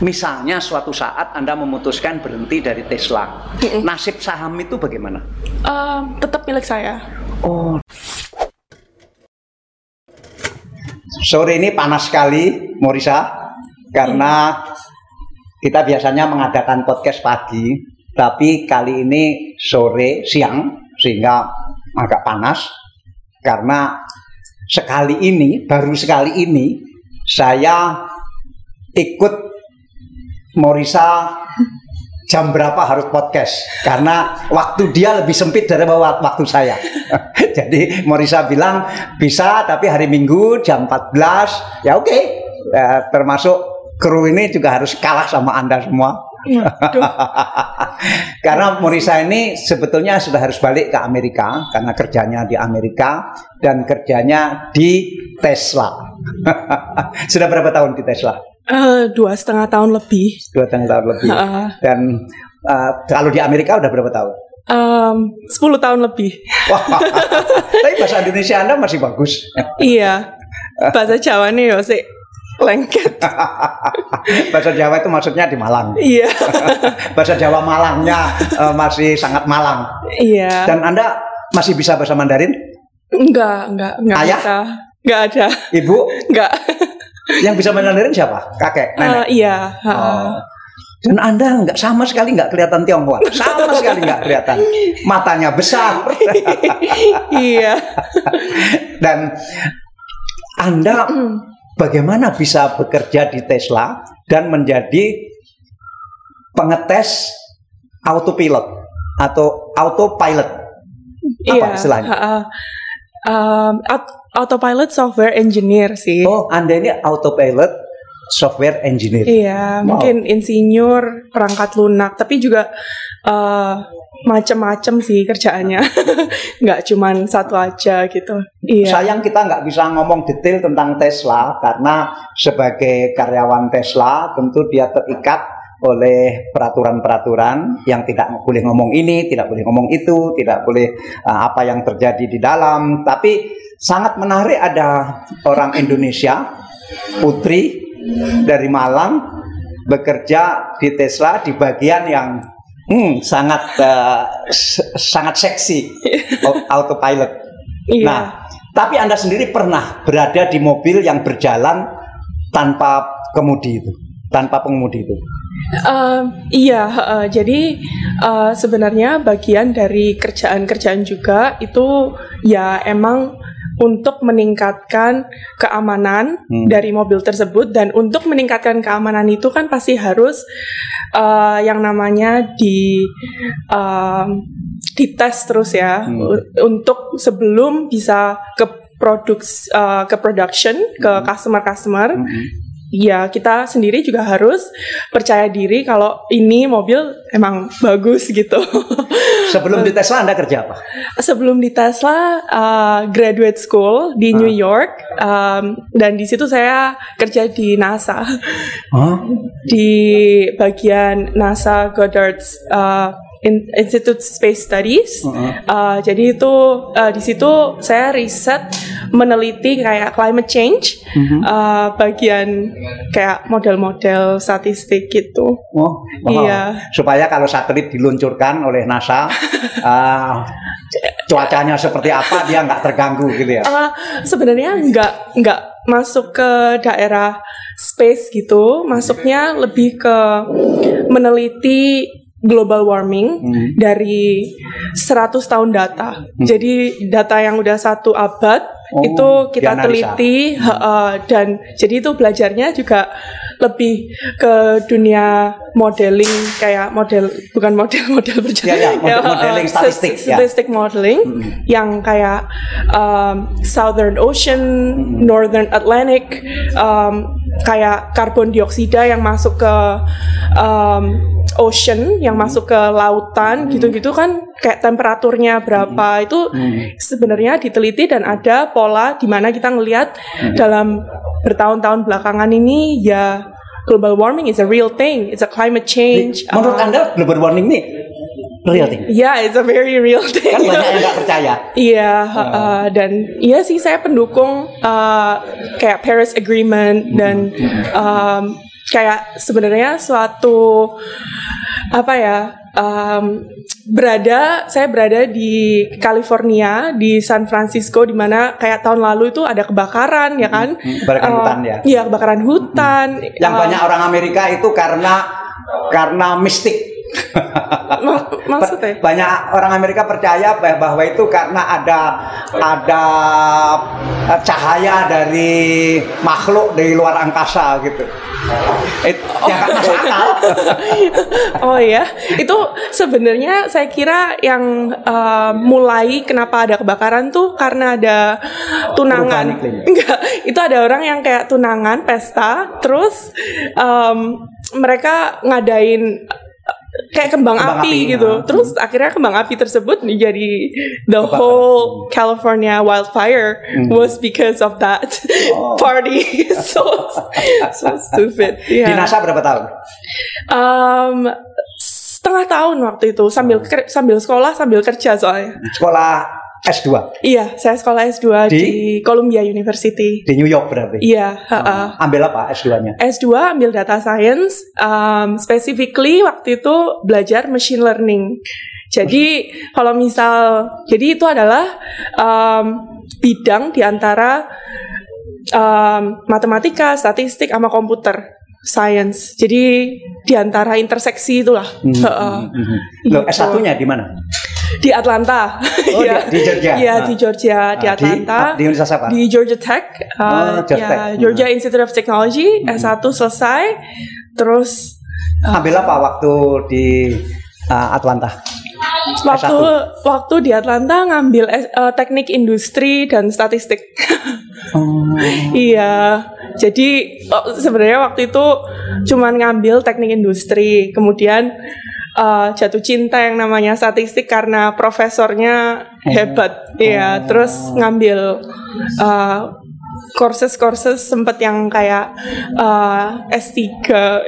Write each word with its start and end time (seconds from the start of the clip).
misalnya 0.00 0.58
suatu 0.58 0.90
saat 0.90 1.36
Anda 1.36 1.56
memutuskan 1.56 2.24
berhenti 2.24 2.64
dari 2.64 2.84
Tesla, 2.88 3.52
nasib 3.84 4.20
saham 4.20 4.56
itu 4.60 4.80
bagaimana? 4.80 5.20
Um, 5.64 6.16
tetap 6.20 6.44
milik 6.48 6.64
saya. 6.64 7.00
Oh. 7.44 7.76
Sore 11.20 11.60
ini 11.60 11.76
panas 11.76 12.08
sekali, 12.08 12.74
Morisa, 12.80 13.52
karena 13.92 14.64
kita 15.60 15.84
biasanya 15.84 16.24
mengadakan 16.24 16.88
podcast 16.88 17.20
pagi, 17.20 17.76
tapi 18.16 18.64
kali 18.64 19.04
ini 19.04 19.54
sore 19.60 20.24
siang 20.24 20.80
sehingga 20.96 21.48
agak 21.96 22.24
panas 22.24 22.68
karena 23.40 24.00
sekali 24.68 25.16
ini 25.24 25.64
baru 25.64 25.96
sekali 25.96 26.44
ini 26.44 26.80
saya 27.24 28.06
ikut 28.92 29.39
Morisa 30.60 31.40
jam 32.30 32.54
berapa 32.54 32.78
harus 32.86 33.10
podcast 33.10 33.66
karena 33.82 34.46
waktu 34.54 34.94
dia 34.94 35.18
lebih 35.18 35.34
sempit 35.34 35.66
dari 35.66 35.82
waktu 35.88 36.44
saya. 36.46 36.78
Jadi 37.58 38.06
Morisa 38.06 38.46
bilang 38.46 38.86
bisa 39.18 39.66
tapi 39.66 39.90
hari 39.90 40.06
Minggu 40.06 40.62
jam 40.62 40.86
14 40.86 41.82
ya 41.82 41.98
oke 41.98 42.06
okay. 42.06 42.22
ya, 42.70 43.10
termasuk 43.10 43.58
kru 43.98 44.30
ini 44.30 44.46
juga 44.54 44.78
harus 44.78 44.94
kalah 44.94 45.26
sama 45.26 45.58
Anda 45.58 45.82
semua. 45.82 46.30
karena 48.46 48.80
Morisa 48.80 49.20
ini 49.20 49.60
sebetulnya 49.60 50.16
sudah 50.16 50.40
harus 50.40 50.56
balik 50.56 50.88
ke 50.88 50.96
Amerika 50.96 51.68
karena 51.68 51.92
kerjanya 51.92 52.40
di 52.48 52.56
Amerika 52.56 53.34
dan 53.60 53.84
kerjanya 53.84 54.72
di 54.72 55.18
Tesla. 55.36 56.16
sudah 57.32 57.44
berapa 57.50 57.68
tahun 57.74 57.92
di 57.92 58.04
Tesla? 58.08 58.49
Uh, 58.70 59.10
dua 59.10 59.34
setengah 59.34 59.66
tahun 59.66 59.90
lebih. 59.98 60.38
Dua 60.54 60.64
setengah 60.70 60.86
tahun 60.86 61.04
lebih. 61.10 61.30
Uh, 61.34 61.68
dan 61.82 61.98
uh, 62.64 62.90
kalau 63.10 63.34
di 63.34 63.42
Amerika 63.42 63.76
udah 63.82 63.90
berapa 63.90 64.10
tahun? 64.14 64.32
Um, 64.70 65.34
10 65.50 65.82
tahun 65.82 65.98
lebih. 65.98 66.30
Wah, 66.70 67.02
tapi 67.82 67.94
bahasa 67.98 68.22
Indonesia 68.22 68.62
Anda 68.62 68.78
masih 68.78 69.02
bagus. 69.02 69.42
iya. 69.82 70.38
Bahasa 70.94 71.18
Jawa 71.18 71.50
nih 71.50 71.74
ya 71.74 71.82
sih 71.82 71.98
lengket. 72.60 73.18
Bahasa 74.52 74.70
Jawa 74.76 75.00
itu 75.00 75.08
maksudnya 75.08 75.48
di 75.48 75.56
Malang. 75.56 75.96
Iya. 75.96 76.28
bahasa 77.16 77.34
Jawa 77.34 77.64
Malangnya 77.64 78.36
uh, 78.60 78.72
masih 78.76 79.16
sangat 79.16 79.48
Malang. 79.48 79.88
Iya. 80.20 80.68
Dan 80.68 80.84
Anda 80.84 81.18
masih 81.56 81.74
bisa 81.74 81.96
bahasa 81.96 82.14
Mandarin? 82.14 82.52
Enggak, 83.10 83.74
enggak, 83.74 83.94
enggak 83.98 84.18
Ayah? 84.22 84.38
bisa. 84.38 84.56
Enggak 85.00 85.20
ada. 85.32 85.46
Ibu? 85.72 85.98
Enggak. 86.30 86.52
Yang 87.38 87.54
bisa 87.62 87.70
Mandarin 87.70 88.10
siapa? 88.10 88.38
Kakek, 88.58 88.98
nenek? 88.98 89.14
Uh, 89.22 89.26
iya. 89.30 89.56
Oh. 89.86 90.34
Dan 91.00 91.16
Anda 91.16 91.64
nggak 91.64 91.80
sama 91.80 92.04
sekali 92.04 92.36
nggak 92.36 92.52
kelihatan 92.52 92.84
Tionghoa, 92.84 93.24
sama 93.32 93.72
sekali 93.72 94.04
nggak 94.04 94.20
kelihatan. 94.20 94.56
Matanya 95.08 95.48
besar. 95.56 96.04
iya. 97.40 97.80
Dan 99.00 99.32
Anda 100.60 101.08
bagaimana 101.80 102.36
bisa 102.36 102.76
bekerja 102.76 103.32
di 103.32 103.40
Tesla 103.48 104.04
dan 104.28 104.52
menjadi 104.52 105.24
pengetes 106.52 107.32
autopilot 108.04 108.84
atau 109.16 109.72
autopilot? 109.72 110.48
Apa 111.48 111.56
iya, 111.56 111.68
istilahnya? 111.72 112.08
Uh, 112.12 112.42
um, 113.24 113.74
autopilot 114.34 114.90
software 114.94 115.34
engineer 115.34 115.94
sih. 115.98 116.22
Oh, 116.26 116.46
Anda 116.50 116.78
ini 116.78 116.90
autopilot 116.90 117.90
software 118.30 118.80
engineer. 118.86 119.26
Iya, 119.26 119.82
wow. 119.82 119.86
mungkin 119.86 120.22
insinyur 120.22 121.32
perangkat 121.34 121.74
lunak, 121.74 122.14
tapi 122.14 122.38
juga 122.38 122.70
uh, 123.26 123.74
macam-macam 124.24 125.02
sih 125.02 125.26
kerjaannya, 125.26 125.80
nggak 126.62 126.80
cuma 126.86 127.10
satu 127.26 127.58
aja 127.58 128.06
gitu. 128.06 128.38
Iya. 128.62 128.86
Sayang 128.86 129.20
kita 129.20 129.50
nggak 129.50 129.66
bisa 129.66 129.90
ngomong 129.90 130.22
detail 130.28 130.62
tentang 130.62 130.94
Tesla 131.00 131.58
karena 131.58 132.14
sebagai 132.38 133.16
karyawan 133.18 133.66
Tesla 133.72 134.30
tentu 134.38 134.68
dia 134.70 134.92
terikat 134.94 135.58
oleh 135.80 136.52
peraturan-peraturan 136.52 137.88
yang 137.88 138.04
tidak 138.04 138.44
boleh 138.44 138.60
ngomong 138.60 138.92
ini, 138.92 139.32
tidak 139.32 139.48
boleh 139.48 139.64
ngomong 139.64 139.88
itu, 139.88 140.36
tidak 140.36 140.68
boleh 140.68 140.92
uh, 141.24 141.48
apa 141.48 141.64
yang 141.64 141.80
terjadi 141.80 142.24
di 142.28 142.36
dalam. 142.36 143.00
Tapi 143.00 143.48
sangat 143.80 144.20
menarik 144.20 144.60
ada 144.60 145.24
orang 145.48 145.72
Indonesia, 145.80 146.52
Putri 147.24 147.80
dari 148.44 148.68
Malang 148.68 149.40
bekerja 149.88 150.76
di 150.76 150.92
Tesla 150.92 151.40
di 151.40 151.56
bagian 151.56 152.04
yang 152.04 152.28
hmm, 152.92 153.24
sangat 153.24 153.62
uh, 153.80 154.28
sangat 154.94 155.34
seksi 155.40 155.96
autopilot. 156.76 157.32
Iya. 157.88 158.04
Nah, 158.04 158.22
tapi 158.76 159.00
Anda 159.00 159.16
sendiri 159.16 159.48
pernah 159.48 160.04
berada 160.04 160.46
di 160.46 160.60
mobil 160.60 161.00
yang 161.00 161.24
berjalan 161.24 161.88
tanpa 162.52 163.08
kemudi 163.32 163.80
itu, 163.80 163.90
tanpa 164.28 164.60
pengemudi 164.60 165.02
itu. 165.02 165.16
Uh, 165.86 166.26
iya, 166.52 166.84
uh, 166.86 167.26
jadi 167.26 167.80
uh, 168.22 168.52
sebenarnya 168.52 169.22
bagian 169.22 169.72
dari 169.72 170.18
kerjaan-kerjaan 170.18 171.02
juga 171.06 171.58
itu 171.62 172.14
ya 172.42 172.82
emang 172.86 173.40
untuk 173.80 174.20
meningkatkan 174.20 175.24
keamanan 175.56 176.44
hmm. 176.46 176.68
dari 176.68 176.92
mobil 176.92 177.24
tersebut. 177.24 177.72
Dan 177.72 177.90
untuk 177.96 178.28
meningkatkan 178.28 178.84
keamanan 178.84 179.26
itu 179.32 179.48
kan 179.48 179.66
pasti 179.72 179.96
harus 179.96 180.44
uh, 181.16 181.58
yang 181.64 181.80
namanya 181.80 182.44
di 182.60 183.02
uh, 183.72 184.28
dites 184.94 185.48
terus 185.48 185.72
ya. 185.72 186.04
Hmm. 186.04 186.38
untuk 186.60 187.16
sebelum 187.16 187.88
bisa 187.88 188.36
ke 188.54 188.68
produk 189.00 189.40
uh, 189.72 190.04
ke 190.04 190.16
production 190.20 190.76
ke 191.00 191.12
customer 191.24 191.64
customer 191.64 192.12
hmm 192.12 192.69
ya 192.90 193.30
kita 193.30 193.70
sendiri 193.70 194.02
juga 194.02 194.26
harus 194.26 194.66
percaya 195.14 195.46
diri 195.46 195.86
kalau 195.86 196.26
ini 196.28 196.66
mobil 196.66 196.98
emang 197.30 197.70
bagus 197.78 198.28
gitu. 198.28 198.58
Sebelum 199.54 199.86
di 199.86 199.94
Tesla 199.94 200.26
Anda 200.26 200.34
kerja 200.34 200.66
apa? 200.66 200.76
Sebelum 201.18 201.62
di 201.62 201.70
Tesla 201.70 202.42
uh, 202.42 203.00
graduate 203.10 203.58
school 203.58 204.14
di 204.18 204.34
ah. 204.34 204.38
New 204.38 204.50
York 204.50 204.92
um, 205.22 205.78
dan 205.94 206.18
di 206.18 206.26
situ 206.26 206.50
saya 206.50 206.98
kerja 207.18 207.46
di 207.46 207.78
NASA. 207.78 208.26
Huh? 208.90 209.16
Di 209.66 209.90
bagian 210.58 211.34
NASA 211.38 211.94
Goddard 211.94 212.42
uh, 212.74 213.14
Institute 213.78 214.20
Space 214.20 214.68
Studies. 214.68 215.24
Uh 215.24 215.32
-huh. 215.32 215.50
uh, 215.64 215.96
jadi 216.02 216.36
itu 216.36 216.54
uh, 216.92 217.10
di 217.14 217.22
situ 217.22 217.80
saya 217.80 218.12
riset 218.12 218.89
meneliti 219.10 219.82
kayak 219.82 220.14
climate 220.14 220.48
change, 220.50 221.02
-huh. 221.14 221.42
uh, 221.42 221.86
bagian 221.94 222.70
kayak 223.10 223.46
model-model 223.50 224.38
statistik 224.38 225.10
gitu. 225.10 225.58
Oh, 225.74 226.02
wow. 226.26 226.30
iya. 226.30 226.60
Supaya 226.94 227.26
kalau 227.26 227.50
satelit 227.50 227.90
diluncurkan 227.90 228.62
oleh 228.62 228.86
NASA, 228.86 229.26
uh, 229.82 230.34
cuacanya 231.30 231.78
seperti 231.78 232.10
apa 232.10 232.46
dia 232.46 232.62
nggak 232.66 232.82
terganggu 232.82 233.28
gitu 233.34 233.52
ya? 233.60 233.64
Uh, 233.66 233.90
Sebenarnya 234.26 234.78
nggak 234.78 235.12
nggak 235.38 235.60
masuk 235.86 236.34
ke 236.34 236.82
daerah 236.82 237.40
space 237.78 238.30
gitu, 238.30 238.84
masuknya 238.84 239.56
lebih 239.56 239.96
ke 239.96 240.16
meneliti 241.08 242.06
global 242.40 242.88
warming 242.88 243.28
hmm. 243.40 243.68
dari 243.76 244.48
100 244.96 245.36
tahun 245.44 245.70
data. 245.76 246.24
Hmm. 246.24 246.44
Jadi 246.44 247.04
data 247.12 247.36
yang 247.40 247.60
udah 247.60 247.76
satu 247.76 248.16
abad 248.16 248.64
oh, 248.92 249.02
itu 249.02 249.28
kita 249.58 249.72
teliti 249.80 250.36
uh, 250.60 251.18
dan 251.26 251.58
jadi 251.78 252.02
itu 252.02 252.10
belajarnya 252.14 252.74
juga 252.76 253.10
lebih 253.60 254.08
ke 254.40 254.54
dunia 254.88 255.54
modeling 255.76 256.36
kayak 256.56 256.90
model 256.96 257.28
bukan 257.52 257.72
model-model 257.76 258.38
berjalan 258.46 258.76
ya, 258.76 258.90
ya, 258.90 258.92
model, 258.96 259.08
ya, 259.08 259.28
modeling 259.28 259.66
uh, 259.68 259.72
statistik 259.72 260.12
statistik 260.16 260.66
ya. 260.66 260.72
modeling 260.72 261.20
hmm. 261.20 261.40
yang 261.68 261.88
kayak 262.00 262.48
um, 262.92 263.52
Southern 263.62 264.16
Ocean, 264.16 264.60
hmm. 264.60 265.28
Northern 265.28 265.68
Atlantic 265.70 266.42
um, 266.74 267.39
kayak 267.66 268.14
karbon 268.16 268.54
dioksida 268.54 269.06
yang 269.10 269.20
masuk 269.20 269.60
ke 269.60 269.74
um, 270.56 271.04
ocean 271.58 272.22
yang 272.22 272.38
hmm. 272.38 272.44
masuk 272.46 272.70
ke 272.70 272.80
lautan 272.90 273.66
hmm. 273.66 273.70
gitu-gitu 273.74 274.14
kan 274.14 274.46
kayak 274.62 274.80
temperaturnya 274.80 275.60
berapa 275.60 276.08
hmm. 276.20 276.24
itu 276.28 276.38
hmm. 276.50 276.78
sebenarnya 276.96 277.58
diteliti 277.58 278.06
dan 278.06 278.22
ada 278.22 278.70
pola 278.70 279.18
di 279.18 279.26
mana 279.26 279.50
kita 279.50 279.68
ngelihat 279.72 280.14
hmm. 280.14 280.54
dalam 280.54 281.02
bertahun-tahun 281.42 282.06
belakangan 282.06 282.50
ini 282.52 283.00
ya 283.02 283.50
global 283.88 284.14
warming 284.14 284.46
is 284.46 284.60
a 284.60 284.66
real 284.68 284.92
thing 284.92 285.32
it's 285.32 285.42
a 285.42 285.50
climate 285.50 285.88
change 285.88 286.44
menurut 286.52 286.78
uh, 286.78 286.84
anda 286.84 287.00
global 287.16 287.40
warming 287.40 287.66
ini 287.72 287.80
real 288.68 288.88
thing? 288.88 289.08
Ya 289.08 289.32
yeah, 289.32 289.34
it's 289.40 289.56
a 289.56 289.64
very 289.64 289.96
real 289.96 290.24
thing. 290.24 290.52
kan 290.52 290.60
banyak 290.60 290.88
yang 290.92 291.00
nggak 291.04 291.16
percaya. 291.24 291.52
Iya 291.72 291.96
yeah, 291.96 292.20
uh, 292.28 292.40
uh, 292.40 292.82
dan 292.92 293.10
iya 293.40 293.64
sih 293.64 293.80
saya 293.80 294.00
pendukung 294.04 294.68
uh, 294.84 295.34
kayak 295.80 296.04
Paris 296.04 296.36
Agreement 296.36 297.16
dan 297.16 297.52
um, 297.96 298.60
kayak 298.90 299.38
sebenarnya 299.38 299.96
suatu 299.96 300.92
apa 301.90 302.12
ya 302.18 302.38
um, 302.76 303.46
berada 303.90 304.70
saya 304.70 304.86
berada 304.86 305.26
di 305.26 305.86
California 305.98 306.94
di 306.94 307.18
San 307.18 307.50
Francisco 307.50 308.06
di 308.06 308.14
mana 308.14 308.54
kayak 308.54 308.86
tahun 308.86 309.02
lalu 309.02 309.34
itu 309.34 309.42
ada 309.42 309.66
kebakaran 309.66 310.38
ya 310.38 310.50
kan? 310.50 310.68
Hmm, 310.78 310.98
kebakaran 311.06 311.30
Uh, 311.30 311.36
hutan 311.40 311.58
ya. 311.64 311.76
iya 311.86 312.00
kebakaran 312.06 312.42
hutan. 312.44 313.08
Yang 313.38 313.52
Uh, 313.54 313.60
banyak 313.66 313.80
orang 313.80 314.02
Amerika 314.06 314.42
itu 314.52 314.68
karena 314.76 315.14
karena 315.90 316.38
mistik. 316.38 316.89
Ma- 318.00 318.26
maksudnya 318.46 318.98
Banyak 318.98 319.54
orang 319.54 319.72
Amerika 319.76 320.06
percaya 320.06 320.58
bah- 320.58 320.78
bahwa 320.78 321.02
itu 321.04 321.26
karena 321.30 321.80
ada 321.80 322.00
ada 322.58 323.04
cahaya 324.42 325.10
dari 325.10 325.98
makhluk 326.22 326.74
dari 326.78 326.94
luar 326.94 327.18
angkasa 327.18 327.82
gitu. 327.82 328.04
It, 329.04 329.20
ya 329.20 329.56
masuk 329.68 329.94
akal. 330.00 330.28
Oh 331.60 331.76
ya, 331.76 332.08
itu 332.42 332.56
sebenarnya 332.90 333.68
saya 333.68 333.86
kira 333.92 334.34
yang 334.40 334.90
uh, 335.04 335.52
mulai 335.52 336.24
kenapa 336.24 336.64
ada 336.64 336.74
kebakaran 336.80 337.28
tuh 337.28 337.52
karena 337.54 338.00
ada 338.00 338.40
tunangan. 338.96 339.60
Ya? 339.60 339.84
Enggak, 339.84 340.18
itu 340.48 340.56
ada 340.58 340.76
orang 340.82 341.02
yang 341.04 341.20
kayak 341.20 341.52
tunangan, 341.52 342.08
pesta, 342.08 342.80
terus 342.80 343.30
um, 343.76 344.48
mereka 344.76 345.40
ngadain 345.44 346.24
kayak 347.10 347.30
kembang, 347.30 347.54
Kembang 347.54 347.78
api, 347.78 347.88
api, 347.88 348.10
gitu. 348.10 348.30
ya. 348.32 348.42
Terus 348.42 348.68
akhirnya 348.74 349.10
kembang 349.10 349.34
api 349.36 349.54
tersebut 349.54 350.02
menjadi 350.02 350.48
the 351.06 351.22
whole 351.22 352.06
California 352.08 352.78
wildfire 352.78 353.62
Hmm. 353.62 353.86
was 353.88 354.16
because 354.16 354.58
of 354.58 354.78
that 354.78 355.06
Oh. 355.50 355.78
party. 355.82 356.22
so 356.56 356.82
so 357.70 357.88
stupid. 357.96 358.58
Di 358.62 358.80
Yeah. 358.80 358.94
NASA 358.94 359.18
berapa 359.18 359.38
tahun? 359.38 359.62
Um, 360.48 361.16
setengah 361.76 362.44
tahun 362.46 362.76
waktu 362.80 363.12
itu 363.12 363.24
sambil 363.28 363.58
ker- 363.60 363.86
sambil 363.86 364.16
sekolah 364.16 364.52
sambil 364.52 364.80
kerja 364.80 365.14
soalnya. 365.14 365.56
Sekolah 365.72 366.26
S2 366.70 366.88
Iya, 367.20 367.58
saya 367.58 367.74
sekolah 367.74 368.06
S2 368.06 368.26
di, 368.46 368.56
Di? 368.56 368.64
Columbia 369.02 369.42
University. 369.42 370.22
di 370.22 370.34
New 370.34 370.46
York 370.46 370.70
berarti. 370.70 370.98
Iya, 371.02 371.34
ha-ha. 371.36 371.98
Ambil 371.98 372.24
apa 372.24 372.48
S2-nya? 372.50 372.96
S2 372.96 373.26
ambil 373.58 373.70
data 373.70 373.98
science, 373.98 374.62
um, 374.78 375.34
specifically 375.36 376.22
waktu 376.22 376.62
itu 376.62 376.76
belajar 377.02 377.50
machine 377.50 377.82
learning. 377.82 378.38
Jadi 378.90 379.50
kalau 379.70 379.94
misal, 379.94 380.66
jadi 380.86 381.14
itu 381.14 381.22
adalah 381.22 381.62
um, 382.14 382.66
bidang 383.22 383.70
di 383.70 383.86
antara 383.86 384.50
um, 385.54 386.22
matematika, 386.26 386.98
statistik, 386.98 387.50
sama 387.50 387.70
komputer 387.70 388.34
science. 388.60 389.38
Jadi 389.38 389.94
di 390.26 390.34
antara 390.34 390.74
interseksi 390.76 391.46
itulah. 391.46 391.64
Ha-ha. 391.64 392.50
Loh, 393.08 393.22
Gitu. 393.24 393.30
S1-nya 393.30 393.78
di 393.78 393.86
mana? 393.86 394.10
Di 394.78 394.90
Atlanta. 394.90 395.58
Oh, 395.90 396.00
Iya. 396.00 396.22
di, 396.24 396.30
di 396.32 396.38
Georgia. 396.40 396.72
Iya, 396.76 396.94
Ah. 396.94 396.98
di 397.02 397.14
Georgia, 397.14 397.60
di 397.74 397.86
Ah, 397.86 397.92
Atlanta. 397.92 398.38
Di, 398.54 398.54
di 398.54 398.62
Universitas 398.64 398.92
apa? 398.92 399.06
di 399.08 399.20
Georgia 399.26 399.58
Tech, 399.58 399.84
uh, 400.12 400.22
Oh, 400.22 400.46
Georgia 400.62 400.76
ya, 400.76 400.86
Tech. 400.86 401.00
Hmm. 401.00 401.18
Georgia 401.18 401.46
Institute 401.48 401.80
of 401.80 401.90
Technology, 401.90 402.48
S1 402.64 403.02
selesai, 403.02 403.62
terus 404.32 405.00
Ambil 405.42 405.72
apa 405.74 405.94
waktu 405.98 406.32
di 406.66 406.86
uh, 407.66 407.88
Atlanta? 407.90 408.28
waktu 409.20 409.56
S1. 409.56 410.04
waktu 410.04 410.34
di 410.40 410.50
Atlanta 410.52 411.02
ngambil 411.04 411.44
uh, 411.72 411.90
teknik 411.90 412.28
industri 412.28 413.04
dan 413.04 413.28
statistik. 413.28 413.80
Oh. 414.70 415.16
iya, 415.50 416.22
jadi 416.54 416.88
oh, 417.26 417.50
sebenarnya 417.50 418.06
waktu 418.06 418.30
itu 418.30 418.46
cuman 419.04 419.34
ngambil 419.34 419.82
teknik 419.82 420.14
industri, 420.14 420.94
kemudian 420.94 421.50
uh, 422.16 422.50
jatuh 422.56 422.82
cinta 422.82 423.20
yang 423.20 423.36
namanya 423.38 423.76
statistik 423.76 424.26
karena 424.26 424.74
profesornya 424.74 425.86
hebat, 426.06 426.74
iya, 426.80 427.22
terus 427.28 427.74
ngambil 427.76 428.40
uh, 429.02 429.60
courses-courses 430.14 431.02
sempet 431.02 431.38
yang 431.42 431.70
kayak 431.70 432.14
uh, 432.58 433.26
S3 433.30 433.58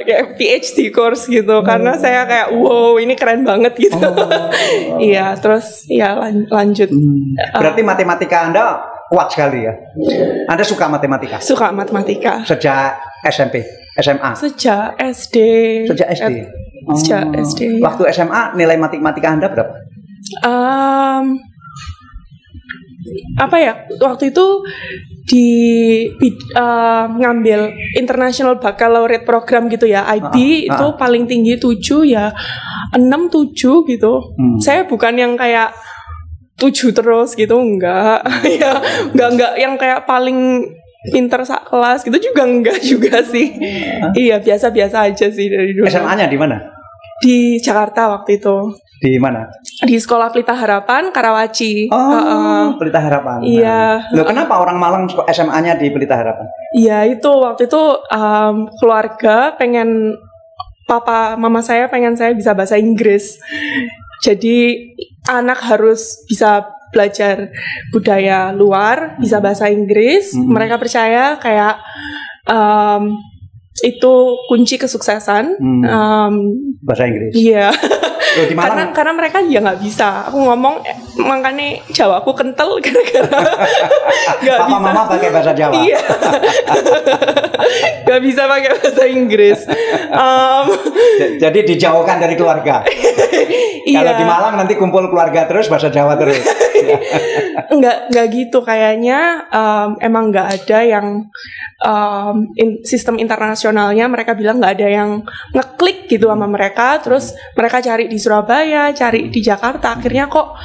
kayak 0.03 0.35
PhD 0.39 0.91
course 0.93 1.27
gitu. 1.27 1.59
Karena 1.63 1.95
saya 1.99 2.23
kayak 2.27 2.55
wow 2.55 2.95
ini 2.99 3.15
keren 3.15 3.43
banget 3.43 3.75
gitu. 3.77 3.99
Iya 5.03 5.35
terus 5.39 5.85
ya 5.89 6.15
lan- 6.15 6.47
lanjut. 6.47 6.89
Hmm. 6.89 7.35
Berarti 7.59 7.81
matematika 7.83 8.47
Anda 8.47 8.79
kuat 9.11 9.27
sekali 9.33 9.67
ya. 9.67 9.73
Anda 10.47 10.63
suka 10.63 10.87
matematika? 10.87 11.37
Suka 11.43 11.69
matematika. 11.69 12.41
Sejak 12.47 12.97
SMP, 13.23 13.63
SMA, 13.99 14.31
sejak 14.35 14.95
SD 14.99 15.35
sejak 15.87 16.07
SD. 16.11 16.62
Eh, 16.83 16.95
sejak 16.99 17.23
Oh. 17.31 17.39
SD 17.39 17.79
Waktu 17.79 18.03
SMA 18.11 18.55
nilai 18.55 18.75
matematika 18.75 19.31
Anda 19.31 19.47
berapa? 19.47 19.73
Um, 20.43 21.39
apa 23.37 23.57
ya 23.59 23.73
waktu 23.99 24.31
itu 24.31 24.45
di 25.23 25.47
uh, 26.55 27.05
ngambil 27.07 27.71
international 27.95 28.59
baccalaureate 28.59 29.23
program 29.23 29.67
gitu 29.71 29.87
ya 29.87 30.03
IB 30.07 30.23
Ah, 30.23 30.31
ah, 30.31 30.63
itu 30.75 30.85
ah. 30.91 30.95
paling 30.99 31.23
tinggi 31.27 31.55
7 31.55 32.03
ya 32.07 32.31
6 32.95 32.99
7 33.31 33.89
gitu. 33.89 34.13
Hmm. 34.35 34.57
Saya 34.59 34.83
bukan 34.87 35.15
yang 35.15 35.33
kayak 35.35 35.71
7 36.59 36.91
terus 36.93 37.35
gitu 37.35 37.55
enggak. 37.59 38.23
ya 38.59 38.79
enggak 39.11 39.29
enggak 39.35 39.53
yang 39.59 39.73
kayak 39.79 40.03
paling 40.07 40.67
pinter 41.11 41.43
sak 41.43 41.67
kelas 41.67 42.03
gitu 42.07 42.15
juga 42.31 42.47
enggak 42.47 42.79
juga 42.91 43.19
sih. 43.23 43.51
Iya, 44.15 44.39
biasa-biasa 44.39 45.11
aja 45.11 45.27
sih 45.27 45.47
dari 45.51 45.75
dulu. 45.75 45.87
SMA-nya 45.87 46.27
di 46.31 46.39
mana? 46.39 46.72
Di 47.23 47.63
Jakarta 47.63 48.11
waktu 48.11 48.43
itu. 48.43 48.75
Di 49.03 49.19
mana? 49.19 49.47
Di 49.83 49.99
Sekolah 49.99 50.31
Pelita 50.31 50.55
Harapan 50.55 51.11
Karawaci. 51.11 51.91
Oh, 51.91 52.11
Heeh. 52.15 52.63
Pelita 52.79 52.99
Harapan. 53.03 53.43
Iya. 53.43 54.11
Loh, 54.15 54.23
kenapa 54.23 54.59
orang 54.59 54.79
Malang 54.79 55.11
SMA-nya 55.27 55.75
di 55.75 55.91
Pelita 55.91 56.15
Harapan? 56.19 56.47
Iya 56.71 57.07
itu 57.11 57.27
waktu 57.27 57.67
itu 57.67 57.83
um, 57.99 58.71
keluarga 58.79 59.55
pengen 59.59 60.15
papa 60.87 61.35
mama 61.39 61.63
saya 61.63 61.87
pengen 61.91 62.15
saya 62.15 62.31
bisa 62.31 62.55
bahasa 62.55 62.79
Inggris. 62.79 63.39
Jadi 64.23 64.91
anak 65.27 65.59
harus 65.67 66.23
bisa 66.27 66.63
belajar 66.95 67.51
budaya 67.91 68.55
luar, 68.55 69.17
bisa 69.19 69.43
bahasa 69.43 69.67
Inggris. 69.67 70.31
Hmm. 70.31 70.47
Mereka 70.47 70.79
percaya 70.79 71.35
kayak 71.43 71.75
um, 72.47 73.19
itu 73.81 74.13
kunci 74.45 74.77
kesuksesan. 74.77 75.57
Hmm. 75.57 75.81
Um, 75.81 76.33
Bahasa 76.85 77.09
Inggris. 77.09 77.33
Iya. 77.33 77.73
Loh, 78.33 78.49
di 78.49 78.57
karena 78.57 78.89
karena 78.89 79.13
mereka 79.13 79.37
ya 79.45 79.61
nggak 79.61 79.81
bisa. 79.81 80.25
Aku 80.29 80.41
ngomong 80.41 80.81
eh, 80.85 80.97
makanya 81.21 81.77
Jawa 81.93 82.21
aku 82.21 82.33
kental 82.33 82.77
gara-gara 82.85 83.29
nggak 84.41 84.59
bisa. 84.69 84.79
Mama 84.81 85.01
pakai 85.05 85.29
bahasa 85.29 85.51
Jawa. 85.53 85.73
Iya. 85.81 86.01
Gak 88.03 88.19
bisa 88.19 88.45
pakai 88.45 88.69
bahasa 88.75 89.03
Inggris. 89.07 89.59
Um, 90.11 90.65
Jadi 91.39 91.59
dijauhkan 91.73 92.17
dari 92.19 92.35
keluarga. 92.35 92.83
iya. 93.85 94.01
Kalau 94.01 94.13
di 94.17 94.25
Malang 94.25 94.53
nanti 94.59 94.73
kumpul 94.77 95.07
keluarga 95.09 95.45
terus 95.45 95.69
bahasa 95.69 95.93
Jawa 95.93 96.17
terus. 96.17 96.41
Nggak 97.79 97.97
nggak 98.11 98.27
gitu 98.33 98.59
kayaknya. 98.63 99.47
Um, 99.49 99.97
emang 99.99 100.31
nggak 100.33 100.47
ada 100.61 100.79
yang 100.83 101.07
um, 101.83 102.37
in- 102.59 102.81
sistem 102.83 103.19
internasionalnya 103.19 104.05
mereka 104.09 104.33
bilang 104.33 104.59
nggak 104.59 104.73
ada 104.79 104.89
yang 104.89 105.09
ngeklik 105.53 106.07
gitu 106.09 106.27
sama 106.29 106.47
mereka. 106.49 106.99
Terus 107.03 107.33
mereka 107.55 107.79
cari 107.83 108.07
di 108.09 108.17
Surabaya 108.17 108.91
cari 108.91 109.29
di 109.29 109.39
Jakarta. 109.43 109.97
Akhirnya 109.99 110.27
kok 110.27 110.57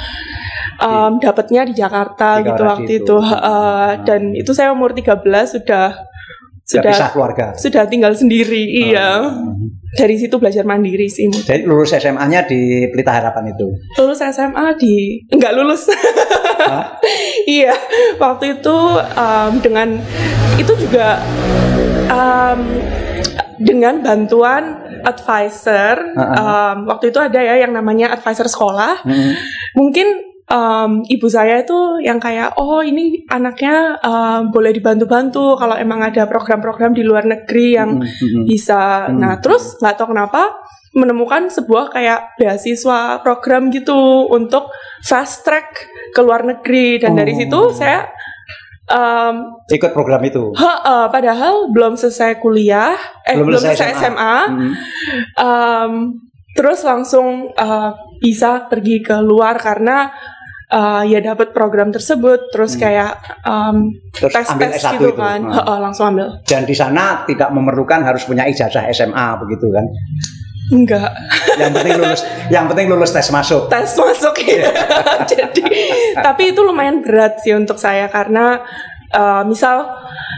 um, 0.82 1.18
dapatnya 1.18 1.66
di 1.66 1.74
Jakarta 1.74 2.38
Di 2.40 2.48
gitu 2.48 2.62
waktu 2.62 2.92
itu. 3.02 3.04
itu 3.04 3.16
Uh, 3.18 3.92
dan 4.02 4.34
itu 4.34 4.50
saya 4.54 4.74
umur 4.74 4.94
13 4.94 5.22
sudah 5.60 6.07
Sudah 6.68 6.84
pisah 6.86 7.08
keluarga. 7.08 7.46
sudah 7.54 7.84
tinggal 7.84 8.12
sendiri 8.12 8.60
iya 8.84 9.24
Hmm. 9.24 9.72
dari 9.90 10.14
situ 10.14 10.36
belajar 10.36 10.62
mandiri 10.62 11.08
sih 11.08 11.24
Jadi 11.24 11.64
lulus 11.64 11.90
SMA-nya 11.90 12.44
di 12.44 12.60
Pelita 12.86 13.08
Harapan 13.10 13.50
itu. 13.50 13.72
lulus 13.96 14.20
SMA 14.20 14.76
di 14.76 15.24
nggak 15.26 15.52
lulus 15.54 15.88
Hah? 16.60 17.00
iya 17.50 17.72
waktu 18.16 18.60
itu 18.60 18.76
um, 19.00 19.52
dengan 19.58 19.96
itu 20.54 20.72
juga 20.76 21.24
um, 22.06 22.60
dengan 23.58 24.00
bantuan 24.00 24.76
advisor 25.02 25.94
Uh-uh. 26.12 26.36
um, 26.36 26.76
waktu 26.86 27.08
itu 27.08 27.18
ada 27.18 27.40
ya 27.40 27.56
yang 27.58 27.72
namanya 27.72 28.12
advisor 28.12 28.44
sekolah 28.44 29.02
Hmm. 29.02 29.32
mungkin 29.72 30.27
um, 30.48 31.04
ibu 31.04 31.26
saya 31.26 31.62
itu 31.62 32.00
yang 32.00 32.18
kayak 32.18 32.56
oh 32.56 32.80
ini 32.80 33.22
anaknya 33.28 33.96
um, 34.00 34.48
boleh 34.48 34.72
dibantu-bantu 34.72 35.56
kalau 35.56 35.76
emang 35.76 36.00
ada 36.00 36.24
program-program 36.24 36.92
di 36.92 37.04
luar 37.04 37.24
negeri 37.24 37.76
yang 37.76 38.00
Hmm, 38.00 38.08
hmm, 38.08 38.28
hmm. 38.32 38.44
bisa. 38.44 39.08
Nah, 39.08 39.38
terus 39.38 39.76
nggak 39.78 39.94
tahu 39.96 40.12
kenapa 40.12 40.56
menemukan 40.92 41.46
sebuah 41.46 41.92
kayak 41.92 42.34
beasiswa 42.36 43.20
program 43.20 43.68
gitu 43.68 44.26
untuk 44.26 44.72
fast 45.00 45.44
track 45.44 45.68
ke 46.10 46.20
luar 46.20 46.42
negeri 46.42 46.98
dan 46.98 47.12
dari 47.14 47.32
Oh. 47.32 47.38
situ 47.38 47.60
saya 47.74 48.08
Um, 48.88 49.60
Ikut 49.68 49.92
program 49.92 50.24
itu. 50.24 50.48
ha, 50.56 50.72
uh, 50.80 51.06
padahal 51.12 51.68
belum 51.68 51.92
selesai 51.92 52.40
kuliah, 52.40 52.96
eh 53.20 53.36
Belum 53.36 53.52
belum, 53.52 53.60
selesai 53.60 53.84
selesai, 53.84 54.00
SMA. 54.00 54.16
SMA, 54.16 54.36
Hmm. 54.48 54.72
um, 55.36 55.92
terus 56.56 56.80
langsung 56.82 57.52
uh, 57.52 57.90
bisa 58.16 58.64
pergi 58.64 59.04
ke 59.04 59.20
luar 59.20 59.60
karena 59.60 60.08
uh, 60.68 61.02
ya 61.02 61.18
dapat 61.18 61.50
program 61.50 61.88
tersebut, 61.88 62.48
terus 62.48 62.74
Hmm. 62.74 62.80
kayak 62.80 63.12
um, 63.42 63.76
Terus 64.10 64.32
tes 64.32 64.46
ambil 64.46 64.68
tes 64.68 64.78
S1 64.78 64.92
gitu 64.94 65.06
itu. 65.06 65.12
kan, 65.14 65.40
Hmm. 65.40 65.52
Ha, 65.54 65.74
langsung 65.78 66.04
ambil. 66.08 66.26
Dan 66.42 66.62
di 66.62 66.72
sana 66.72 67.24
tidak 67.24 67.48
memerlukan 67.48 68.00
harus 68.00 68.22
punya 68.22 68.44
ijazah 68.44 68.84
SMA 68.88 69.26
begitu 69.38 69.68
kan. 69.68 69.84
Enggak, 70.68 71.08
Yang 71.56 71.70
penting 71.74 71.94
lulus 71.96 72.20
yang 72.48 72.64
penting 72.68 72.86
lulus 72.86 73.08
tes 73.08 73.24
masuk. 73.28 73.72
tes 73.72 73.88
masuk 73.88 74.36
ya. 74.38 74.68
Jadi, 75.32 75.64
tapi 76.14 76.52
itu 76.52 76.60
lumayan 76.60 77.00
berat 77.00 77.40
sih 77.40 77.56
untuk 77.56 77.80
saya 77.80 78.04
karena 78.06 78.60
uh, 79.10 79.40
misal 79.42 79.88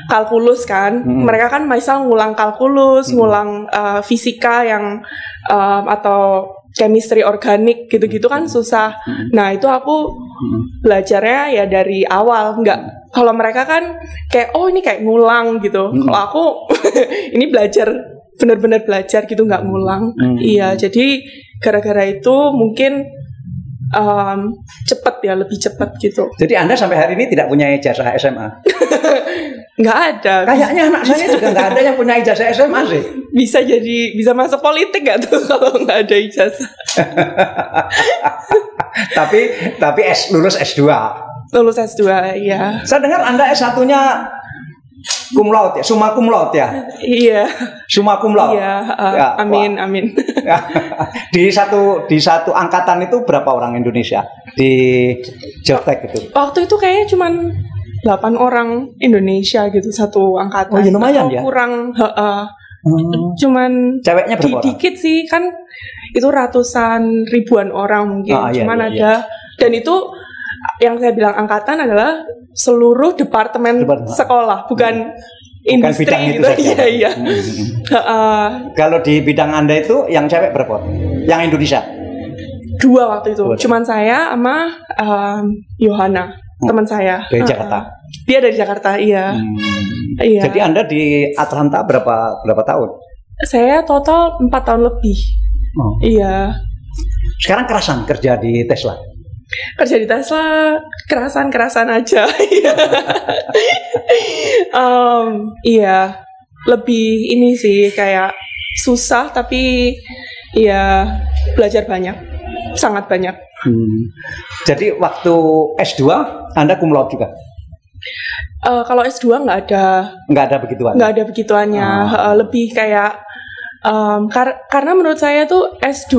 kalkulus 0.06 0.62
kan, 0.62 1.02
Hmm. 1.02 1.26
mereka 1.26 1.50
kan 1.50 1.66
misal 1.66 2.06
ngulang 2.06 2.34
kalkulus, 2.34 3.10
Hmm. 3.10 3.16
ngulang 3.18 3.48
uh, 3.68 4.00
fisika 4.00 4.62
yang 4.62 5.02
um, 5.46 5.84
atau 5.88 6.46
chemistry 6.80 7.20
organik 7.20 7.92
gitu-gitu 7.92 8.24
kan 8.24 8.48
susah. 8.48 8.96
Hmm. 9.04 9.28
Nah 9.36 9.52
itu 9.52 9.68
aku 9.68 10.16
Hmm. 10.40 10.80
belajarnya 10.80 11.52
ya 11.52 11.64
dari 11.68 12.00
awal, 12.00 12.56
nggak. 12.64 13.12
Kalau 13.12 13.36
mereka 13.36 13.68
kan 13.68 14.00
kayak 14.32 14.56
oh 14.56 14.72
ini 14.72 14.80
kayak 14.80 15.04
ngulang 15.04 15.60
gitu. 15.60 15.92
Hmm. 15.92 16.08
Kalau 16.08 16.20
aku 16.24 16.44
ini 17.36 17.52
belajar 17.52 17.92
benar-benar 18.40 18.88
belajar 18.88 19.28
gitu 19.28 19.44
nggak 19.44 19.60
ngulang. 19.68 20.16
Hmm. 20.16 20.40
Iya, 20.40 20.80
jadi 20.80 21.20
gara-gara 21.60 22.08
itu 22.08 22.32
mungkin 22.56 23.04
um, 23.92 24.64
cepet 24.88 25.28
ya, 25.28 25.36
lebih 25.36 25.60
cepet 25.60 25.90
gitu. 26.00 26.32
Jadi 26.40 26.56
Anda 26.56 26.72
sampai 26.72 26.96
hari 26.96 27.12
ini 27.20 27.28
tidak 27.28 27.52
punya 27.52 27.68
ijazah 27.76 28.08
SMA. 28.16 28.48
Nggak 29.80 29.98
ada. 29.98 30.34
Kayaknya 30.44 30.82
anak 30.92 31.02
saya 31.08 31.26
juga 31.32 31.46
nggak 31.56 31.68
ada 31.72 31.80
yang 31.80 31.96
punya 31.96 32.14
ijazah 32.20 32.46
SMA 32.52 32.80
sih. 32.92 33.02
Bisa 33.32 33.58
jadi 33.64 33.98
bisa 34.12 34.36
masuk 34.36 34.60
politik 34.60 35.00
nggak 35.00 35.24
tuh 35.24 35.40
kalau 35.50 35.72
nggak 35.80 35.98
ada 36.04 36.16
ijazah. 36.20 36.70
tapi 39.18 39.40
tapi 39.80 40.00
S 40.04 40.36
lulus 40.36 40.60
S2. 40.60 40.84
Lulus 41.56 41.80
S2 41.80 42.04
ya. 42.44 42.84
Saya 42.84 43.00
dengar 43.02 43.24
Anda 43.24 43.50
S1-nya 43.50 44.28
cum 45.32 45.48
laude 45.48 45.80
ya, 45.80 45.84
summa 45.86 46.12
cum 46.12 46.28
laude 46.28 46.54
ya. 46.54 46.68
Iya. 47.00 47.48
Summa 47.88 48.20
cum 48.20 48.36
laude. 48.36 48.60
Iya, 48.60 48.84
uh, 48.84 49.14
Ya, 49.16 49.28
amin 49.40 49.80
amin. 49.80 50.12
di 51.34 51.48
satu 51.48 52.04
di 52.04 52.20
satu 52.20 52.52
angkatan 52.52 53.08
itu 53.08 53.24
berapa 53.24 53.48
orang 53.48 53.80
Indonesia 53.80 54.28
di 54.54 54.70
Jobtek 55.64 56.12
itu? 56.12 56.18
Waktu 56.36 56.68
itu 56.68 56.76
kayaknya 56.76 57.06
cuman 57.16 57.32
8 58.02 58.32
orang 58.34 58.68
Indonesia 58.96 59.68
gitu 59.68 59.88
satu 59.88 60.36
angkatan. 60.36 60.72
Oh, 60.72 60.80
ya 60.80 60.90
lumayan 60.90 61.26
Atau 61.26 61.34
ya. 61.34 61.40
Kurang 61.42 61.72
heeh. 61.92 62.40
Hmm. 62.80 63.36
cuman 63.36 64.00
Ceweknya 64.00 64.40
di 64.40 64.48
orang? 64.48 64.64
dikit 64.64 64.94
sih 64.96 65.28
kan 65.28 65.44
itu 66.10 66.24
ratusan 66.24 67.28
ribuan 67.28 67.68
orang 67.68 68.08
mungkin 68.08 68.32
Ah, 68.32 68.48
iya, 68.48 68.64
cuman 68.64 68.78
iya, 68.80 68.88
ada 68.88 69.12
dan 69.54 69.70
itu 69.70 69.92
yang 70.80 70.96
saya 70.96 71.12
bilang 71.12 71.36
angkatan 71.36 71.76
adalah 71.78 72.24
seluruh 72.50 73.12
departemen 73.12 73.84
Departemen. 73.84 74.08
sekolah 74.08 74.58
bukan, 74.64 75.12
Bukan 75.12 75.68
industri 75.68 76.08
bidang 76.08 76.22
itu 76.24 76.32
gitu 76.32 76.46
saja. 76.46 76.56
iya 76.56 76.84
iya 76.88 77.10
Hmm, 77.12 77.28
hmm, 77.28 77.36
hmm. 77.36 77.68
Heeh. 77.86 78.46
Kalau 78.72 78.98
di 78.98 79.14
bidang 79.20 79.50
Anda 79.52 79.74
itu 79.76 80.08
yang 80.08 80.24
cewek 80.24 80.50
berapa? 80.50 80.80
Yang 81.22 81.40
Indonesia? 81.46 81.80
dua 82.80 83.12
waktu 83.12 83.36
itu 83.36 83.44
Dua. 83.44 83.60
cuman 83.60 83.84
saya 83.84 84.32
sama 84.32 84.72
um, 84.96 85.44
Yohana 85.76 86.32
teman 86.62 86.84
saya 86.84 87.24
Dari 87.24 87.40
Heeh. 87.40 87.48
Jakarta. 87.48 87.78
dia 88.22 88.38
dari 88.38 88.54
Jakarta 88.54 88.90
iya 88.94 89.32
Hmm. 89.32 89.56
iya 90.18 90.42
Jadi 90.44 90.58
Anda 90.58 90.82
di 90.82 91.02
Atlanta 91.32 91.80
berapa 91.82 92.16
berapa 92.42 92.62
tahun? 92.62 92.88
saya 93.42 93.80
total 93.82 94.36
empat 94.38 94.62
tahun 94.64 94.84
lebih 94.84 95.18
Oh. 95.72 95.94
iya 96.00 96.50
Sekarang 97.38 97.64
kerasan 97.64 98.02
kerja 98.04 98.34
di 98.36 98.64
Tesla. 98.64 98.98
kerja 99.76 99.96
di 99.96 100.04
Tesla 100.04 100.76
kerasan 101.06 101.48
kerasan 101.48 101.88
aja 101.88 102.22
Em, 104.72 105.26
iya 105.62 106.22
lebih 106.66 107.06
ini 107.30 107.54
sih 107.54 107.90
kayak 107.90 108.30
susah 108.76 109.30
tapi 109.30 109.94
ya 110.52 111.06
belajar 111.52 111.82
banyak 111.84 112.14
sangat 112.74 113.06
banyak 113.06 113.34
Hmm. 113.60 114.08
Jadi 114.64 114.96
waktu 114.96 115.34
S2 115.76 116.02
Anda 116.52 116.74
cum 116.74 116.90
laude 116.90 117.12
juga? 117.12 117.28
Eh, 118.60 118.82
kalau 118.82 119.02
S2 119.02 119.24
nggak 119.38 119.58
ada 119.66 119.84
Nggak 120.26 120.44
ada 120.46 120.56
begituan? 120.58 120.92
nggak 120.96 121.10
ada 121.10 121.22
begituannya 121.24 121.84
Ah. 121.84 122.28
Eh, 122.28 122.34
lebih 122.36 122.66
kayak 122.70 123.20
em, 123.82 124.28
kar- 124.28 124.64
karena 124.66 124.92
menurut 124.92 125.16
saya 125.16 125.44
tuh 125.44 125.76
S2 125.78 126.14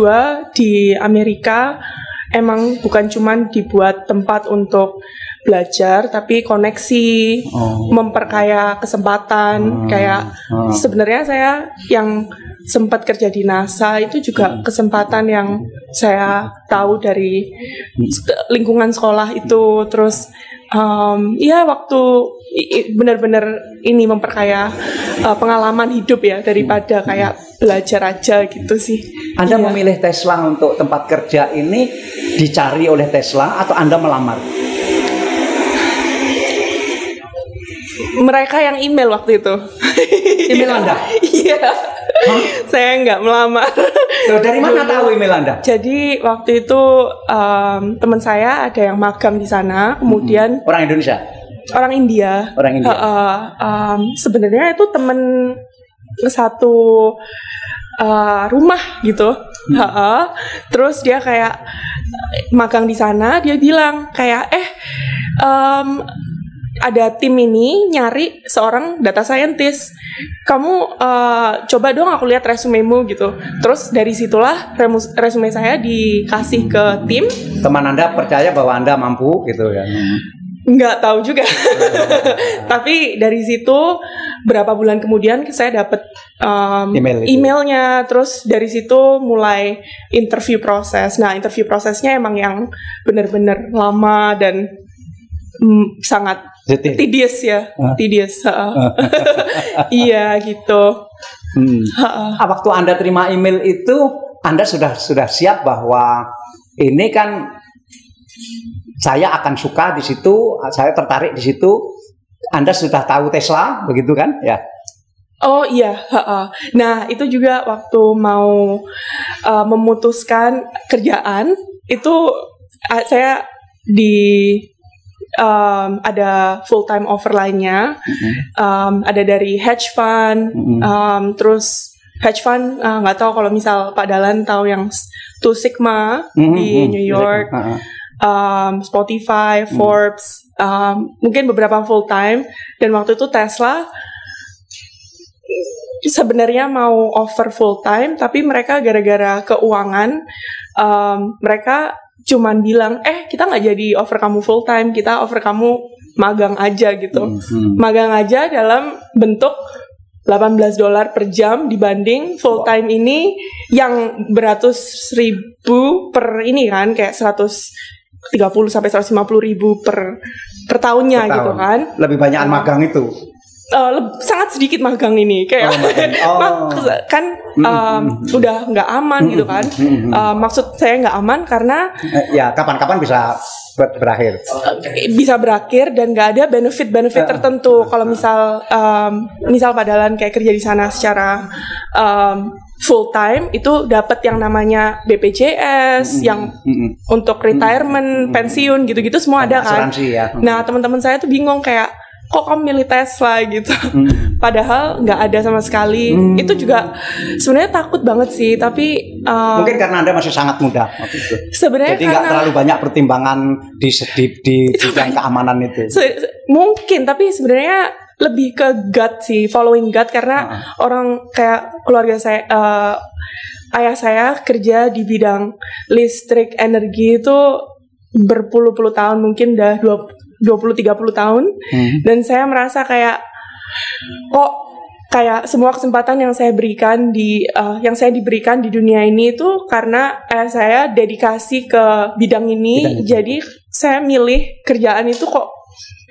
di 0.51 0.71
Amerika 0.93 1.77
emang 2.31 2.77
bukan 2.77 3.05
cuman 3.07 3.49
dibuat 3.49 4.05
tempat 4.05 4.45
untuk 4.47 5.01
belajar 5.41 6.05
tapi 6.07 6.41
koneksi 6.41 7.09
Oh. 7.49 7.89
memperkaya 7.89 8.77
kesempatan 8.77 9.57
Hmm. 9.61 9.89
kayak 9.89 10.21
Hmm. 10.47 10.69
sebenarnya 10.71 11.21
saya 11.23 11.51
yang 11.87 12.29
sempat 12.63 13.01
kerja 13.03 13.27
di 13.27 13.41
NASA 13.41 13.97
itu 13.97 14.21
juga 14.21 14.61
kesempatan 14.61 15.25
yang 15.25 15.47
saya 15.89 16.45
tahu 16.67 16.97
dari 16.97 17.49
sek- 18.05 18.49
lingkungan 18.49 18.93
sekolah 18.93 19.33
itu 19.33 19.63
terus 19.87 20.29
um, 20.69 21.33
ya 21.35 21.65
waktu 21.65 21.99
benar-benar 22.91 23.47
ini 23.81 24.03
memperkaya 24.05 24.69
uh, 25.21 25.35
pengalaman 25.35 25.89
hidup 25.91 26.21
ya 26.21 26.39
daripada 26.39 27.01
kayak 27.01 27.33
belajar 27.57 28.01
aja 28.05 28.43
gitu 28.43 28.75
sih. 28.75 28.99
Anda 29.35 29.55
Iya. 29.55 29.65
memilih 29.67 29.97
Tesla 29.97 30.43
untuk 30.43 30.75
tempat 30.75 31.07
kerja 31.07 31.49
ini 31.51 31.87
dicari 32.35 32.85
oleh 32.85 33.07
Tesla 33.07 33.57
atau 33.57 33.73
Anda 33.73 33.95
melamar? 33.95 34.37
Mereka 38.19 38.59
yang 38.59 38.77
email 38.81 39.13
waktu 39.15 39.39
itu. 39.39 39.53
Email 40.51 40.83
Anda? 40.83 40.95
Iya. 41.21 41.71
Saya 42.69 43.01
nggak 43.01 43.19
melamar. 43.23 43.65
Loh, 44.29 44.39
dari 44.43 44.59
mana 44.61 44.85
tahu 44.85 45.15
email 45.15 45.33
Anda? 45.41 45.53
Jadi 45.63 46.21
waktu 46.21 46.65
itu 46.65 46.81
um, 47.09 47.81
teman 47.97 48.21
saya 48.21 48.69
ada 48.69 48.81
yang 48.91 48.97
magang 48.99 49.39
di 49.41 49.47
sana, 49.47 49.97
kemudian 49.97 50.61
Orang 50.67 50.85
Indonesia? 50.85 51.17
orang 51.71 51.93
India. 51.93 52.51
Orang 52.57 52.73
India. 52.81 52.91
Uh, 52.91 53.37
um, 53.61 54.01
Sebenarnya 54.17 54.75
itu 54.75 54.83
temen 54.91 55.19
satu 56.27 56.75
uh, 58.01 58.45
rumah 58.51 59.01
gitu. 59.05 59.31
Ha-ha. 59.77 60.33
Terus 60.73 61.05
dia 61.05 61.21
kayak 61.21 61.53
magang 62.51 62.89
di 62.89 62.97
sana, 62.97 63.39
dia 63.39 63.55
bilang 63.55 64.09
kayak 64.11 64.49
eh 64.51 64.67
um, 65.39 66.01
ada 66.81 67.13
tim 67.13 67.37
ini 67.37 67.93
nyari 67.93 68.41
seorang 68.49 68.99
data 68.99 69.21
scientist. 69.21 69.93
Kamu 70.49 70.97
uh, 70.97 71.53
coba 71.69 71.93
dong 71.93 72.09
aku 72.09 72.25
lihat 72.25 72.43
resumemu 72.43 73.05
gitu. 73.07 73.37
Terus 73.61 73.93
dari 73.93 74.11
situlah 74.17 74.73
resume 75.15 75.53
saya 75.53 75.77
dikasih 75.77 76.67
ke 76.67 76.83
tim. 77.05 77.25
Teman 77.61 77.85
Anda 77.85 78.11
percaya 78.17 78.49
bahwa 78.49 78.73
Anda 78.73 78.97
mampu 78.97 79.45
gitu 79.45 79.69
ya? 79.69 79.85
Nggak 80.65 80.95
tahu 81.01 81.17
juga. 81.21 81.45
Tapi 82.71 83.17
dari 83.21 83.41
situ 83.45 84.01
berapa 84.41 84.73
bulan 84.73 84.97
kemudian 84.97 85.45
saya 85.53 85.85
dapat 85.85 86.01
um, 86.41 86.97
Email 86.97 87.25
itu. 87.25 87.37
emailnya. 87.37 88.05
Terus 88.09 88.45
dari 88.45 88.65
situ 88.69 89.21
mulai 89.21 89.81
interview 90.09 90.57
proses. 90.57 91.21
Nah 91.21 91.37
interview 91.37 91.65
prosesnya 91.65 92.17
emang 92.17 92.37
yang 92.37 92.55
benar-benar 93.05 93.69
lama 93.73 94.33
dan 94.37 94.69
mm, 95.61 96.01
sangat 96.01 96.51
Tedious 96.79 97.35
ya, 97.43 97.73
tedious. 97.99 98.45
ha. 98.47 98.71
iya 99.91 100.39
gitu. 100.39 101.09
Hmm. 101.57 101.83
Ah, 101.99 102.47
waktu 102.47 102.69
Anda 102.71 102.95
terima 102.95 103.27
email 103.27 103.59
itu, 103.67 103.97
Anda 104.45 104.63
sudah 104.63 104.95
sudah 104.95 105.27
siap 105.27 105.67
bahwa 105.67 106.23
ini 106.79 107.11
kan 107.11 107.51
saya 109.01 109.33
akan 109.41 109.57
suka 109.59 109.97
di 109.97 110.03
situ, 110.05 110.61
saya 110.71 110.95
tertarik 110.95 111.35
di 111.35 111.41
situ. 111.43 111.99
Anda 112.55 112.73
sudah 112.73 113.05
tahu 113.05 113.29
Tesla, 113.29 113.85
begitu 113.85 114.15
kan? 114.17 114.39
Ya. 114.41 114.61
Oh 115.41 115.65
iya, 115.65 115.97
ha-ha. 115.97 116.53
nah 116.77 117.09
itu 117.09 117.25
juga 117.25 117.65
waktu 117.65 118.01
mau 118.13 118.77
uh, 119.41 119.65
memutuskan 119.65 120.69
kerjaan 120.85 121.57
itu 121.89 122.13
uh, 122.93 123.03
saya 123.09 123.41
di 123.81 124.53
um, 125.39 126.01
ada 126.03 126.59
full 126.67 126.83
time 126.83 127.07
offer 127.07 127.31
lainnya, 127.31 127.95
um, 128.59 129.05
ada 129.05 129.23
dari 129.23 129.55
hedge 129.55 129.93
fund, 129.95 130.51
Mm-mm. 130.51 130.79
um, 130.83 131.23
terus 131.39 131.95
hedge 132.19 132.43
fund 132.43 132.81
uh, 132.83 132.99
nggak 133.01 133.17
tahu 133.17 133.31
kalau 133.33 133.49
misal 133.49 133.95
Pak 133.95 134.07
Dalan 134.09 134.43
tahu 134.43 134.67
yang 134.67 134.91
Two 135.41 135.57
Sigma 135.57 136.29
Mhm, 136.37 136.53
di 136.53 136.69
mhm. 136.85 136.89
New 136.93 137.05
York, 137.05 137.47
Heeh. 137.49 137.77
um, 138.21 138.73
Spotify, 138.85 139.65
Forbes, 139.65 140.45
um, 140.61 141.17
mungkin 141.17 141.49
beberapa 141.49 141.81
full 141.81 142.05
time. 142.05 142.45
Dan 142.77 142.93
waktu 142.93 143.17
itu 143.17 143.25
Tesla 143.33 143.89
sebenarnya 146.01 146.65
mau 146.69 147.13
offer 147.13 147.49
full 147.53 147.81
time, 147.85 148.17
tapi 148.17 148.41
mereka 148.41 148.81
gara-gara 148.81 149.41
keuangan, 149.45 150.25
um, 150.77 151.37
mereka 151.41 151.97
cuman 152.27 152.61
bilang, 152.61 153.01
eh 153.01 153.25
kita 153.27 153.47
nggak 153.49 153.63
jadi 153.73 153.87
offer 153.97 154.17
kamu 154.21 154.39
full 154.43 154.63
time, 154.63 154.93
kita 154.93 155.21
offer 155.23 155.41
kamu 155.41 155.77
magang 156.19 156.55
aja 156.59 156.95
gitu. 156.99 157.39
Hmm. 157.39 157.73
Magang 157.79 158.11
aja 158.11 158.51
dalam 158.51 158.99
bentuk 159.15 159.53
18 160.27 160.77
dolar 160.77 161.15
per 161.15 161.33
jam 161.33 161.65
dibanding 161.65 162.37
full 162.37 162.61
time 162.61 162.87
ini 162.93 163.33
yang 163.73 164.25
beratus 164.29 165.09
ribu 165.17 166.13
per 166.13 166.45
ini 166.45 166.69
kan 166.69 166.93
kayak 166.93 167.17
130 167.17 168.37
sampai 168.69 168.89
150 168.93 169.17
ribu 169.41 169.81
per 169.81 170.21
per 170.69 170.77
tahunnya 170.77 171.21
Per 171.25 171.33
gitu 171.33 171.51
tahun. 171.51 171.57
kan. 171.57 171.79
Lebih 171.97 172.17
banyakan 172.21 172.49
magang 172.53 172.81
itu. 172.85 173.30
Leb- 173.71 174.19
sangat 174.19 174.51
sedikit 174.51 174.79
magang 174.79 175.15
ini 175.15 175.43
kayak 175.43 175.71
Oh. 176.21 176.67
Oh. 176.67 176.69
kan 177.07 177.23
um, 177.53 177.63
hmm, 177.63 178.03
udah 178.31 178.57
nggak 178.65 178.87
aman 178.89 179.23
gitu 179.27 179.43
kan. 179.43 179.63
Hmm. 179.65 180.09
Eh, 180.09 180.35
maksud 180.35 180.75
saya 180.75 180.99
nggak 180.99 181.15
aman 181.15 181.39
karena 181.43 181.77
Eh, 181.97 182.33
ya 182.33 182.51
kapan-kapan 182.51 182.97
bisa 182.97 183.39
ber- 183.73 183.95
berakhir. 183.95 184.43
eh, 184.85 185.07
bisa 185.09 185.35
berakhir 185.35 185.91
dan 185.91 186.11
nggak 186.11 186.27
ada 186.31 186.43
benefit-benefit 186.47 187.23
Eh, 187.23 187.29
tertentu. 187.29 187.83
Kalau 187.85 188.03
misal 188.03 188.39
um, 188.65 189.13
misal 189.45 189.71
padalan 189.71 190.13
kayak 190.13 190.31
kerja 190.33 190.51
di 190.51 190.59
sana 190.59 190.87
secara 190.87 191.47
um, 191.91 192.51
full 192.77 193.07
time 193.09 193.47
itu 193.51 193.85
dapat 193.85 194.19
yang 194.21 194.35
namanya 194.35 194.99
BPJS, 195.05 196.17
Hmm, 196.17 196.23
yang 196.23 196.39
hmm. 196.59 196.89
untuk 197.07 197.37
retirement, 197.39 198.31
pensiun 198.31 198.83
gitu-gitu 198.83 199.15
semua 199.15 199.45
ada 199.45 199.61
kan. 199.61 199.87
Asuransi 199.87 200.05
ya. 200.09 200.25
Nah 200.35 200.61
teman-teman 200.61 200.97
saya 200.97 201.15
tuh 201.15 201.29
bingung 201.29 201.61
kayak 201.61 201.93
kok 202.31 202.43
kamu 202.43 202.61
milih 202.65 202.85
Tesla 202.85 203.43
gitu. 203.43 203.75
Hmm. 203.91 204.07
Padahal 204.43 204.99
nggak 204.99 205.19
ada 205.21 205.39
sama 205.41 205.59
sekali. 205.59 206.09
Hmm. 206.09 206.33
Itu 206.35 206.55
juga 206.55 206.95
sebenarnya 207.35 207.71
takut 207.75 208.01
banget 208.01 208.31
sih. 208.31 208.55
Tapi 208.55 209.19
um, 209.21 209.61
Mungkin 209.61 209.75
karena 209.75 209.99
anda 209.99 210.11
masih 210.11 210.31
sangat 210.31 210.57
muda 210.57 210.87
waktu 210.89 211.17
itu. 211.17 211.35
sebenarnya 211.51 211.95
Jadi 211.95 212.05
nggak 212.07 212.23
terlalu 212.25 212.51
banyak 212.53 212.77
pertimbangan 212.79 213.39
di 213.75 213.89
di, 213.91 214.25
di 214.39 214.55
bidang 214.73 215.11
keamanan 215.11 215.57
itu. 215.61 215.81
se- 215.87 216.17
mungkin 216.47 217.03
tapi 217.03 217.27
sebenarnya 217.29 217.91
lebih 218.17 218.53
ke 218.53 218.67
gut 218.89 219.19
sih, 219.19 219.45
following 219.45 219.89
gut 219.89 220.07
karena 220.07 220.37
Ah. 220.41 220.47
orang 220.79 221.25
kayak 221.29 221.83
keluarga 221.83 222.15
saya 222.15 222.45
eh, 222.45 222.95
ayah 223.73 223.95
saya 223.95 224.25
kerja 224.37 224.87
di 224.87 225.01
bidang 225.01 225.51
listrik 225.87 226.53
energi 226.55 227.17
itu 227.17 227.37
berpuluh-puluh 228.13 228.91
tahun 228.91 229.19
mungkin 229.19 229.55
udah 229.55 229.79
20 230.41 230.73
30 230.73 231.13
tahun 231.13 231.43
Hmm. 231.71 232.01
dan 232.01 232.17
saya 232.21 232.43
merasa 232.43 232.81
kayak 232.83 233.21
kok 234.29 234.51
kayak 235.07 235.43
semua 235.43 235.69
kesempatan 235.69 236.17
yang 236.17 236.31
saya 236.31 236.51
berikan 236.51 237.11
di 237.11 237.43
eh, 237.43 237.77
yang 237.79 237.93
saya 237.93 238.09
diberikan 238.09 238.59
di 238.59 238.67
dunia 238.67 239.03
ini 239.03 239.31
itu 239.31 239.67
karena 239.67 240.23
eh, 240.25 240.47
saya 240.47 240.87
dedikasi 240.87 241.67
ke 241.67 241.85
bidang 242.15 242.47
ini 242.47 242.77
Bidang 242.81 243.05
jadi 243.05 243.35
saya 243.67 243.99
milih 243.99 244.63
kerjaan 244.63 245.07
itu 245.07 245.23
kok 245.23 245.51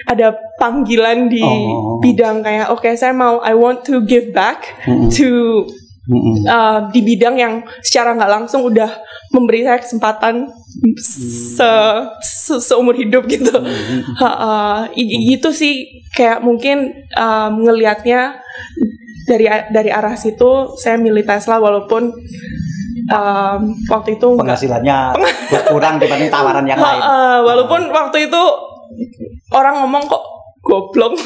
ada 0.02 0.32
panggilan 0.56 1.28
di 1.28 1.44
Oh. 1.44 2.00
bidang 2.00 2.40
kayak 2.40 2.68
oke 2.70 2.88
saya 2.94 3.12
mau 3.12 3.40
I 3.40 3.52
want 3.52 3.84
to 3.84 4.00
give 4.02 4.32
back 4.32 4.64
Mm-mm. 4.84 5.12
to 5.12 5.64
Mm-mm. 6.02 6.42
eh, 6.42 6.78
di 6.90 7.00
bidang 7.02 7.36
yang 7.36 7.54
secara 7.80 8.12
nggak 8.12 8.32
langsung 8.32 8.64
udah 8.64 8.88
memberi 9.30 9.62
saya 9.62 9.76
kesempatan 9.76 10.48
se, 10.96 11.70
se- 12.20 12.62
seumur 12.62 12.94
hidup 12.94 13.26
gitu 13.26 13.52
Ha, 14.16 14.28
uh, 14.28 14.80
i- 14.92 15.04
i- 15.06 15.24
gitu 15.28 15.50
sih 15.50 15.84
kayak 16.10 16.40
mungkin 16.40 16.88
um, 17.12 17.60
ngelihatnya 17.60 18.40
dari 19.22 19.44
dari 19.68 19.90
arah 19.90 20.14
situ 20.14 20.72
saya 20.74 20.96
milih 20.96 21.22
Tesla 21.22 21.56
walaupun 21.56 22.10
um, 23.06 23.60
waktu 23.86 24.16
itu 24.16 24.28
Penghasilannya 24.34 25.14
berkurang 25.48 25.98
dibanding 25.98 26.26
tawaran 26.28 26.64
yang 26.64 26.78
lain. 26.78 26.98
uh, 26.98 27.38
walaupun 27.42 27.90
waktu 27.90 28.26
itu 28.26 28.42
orang 29.50 29.78
ngomong 29.78 30.02
kok 30.06 30.24
goblok 30.70 31.18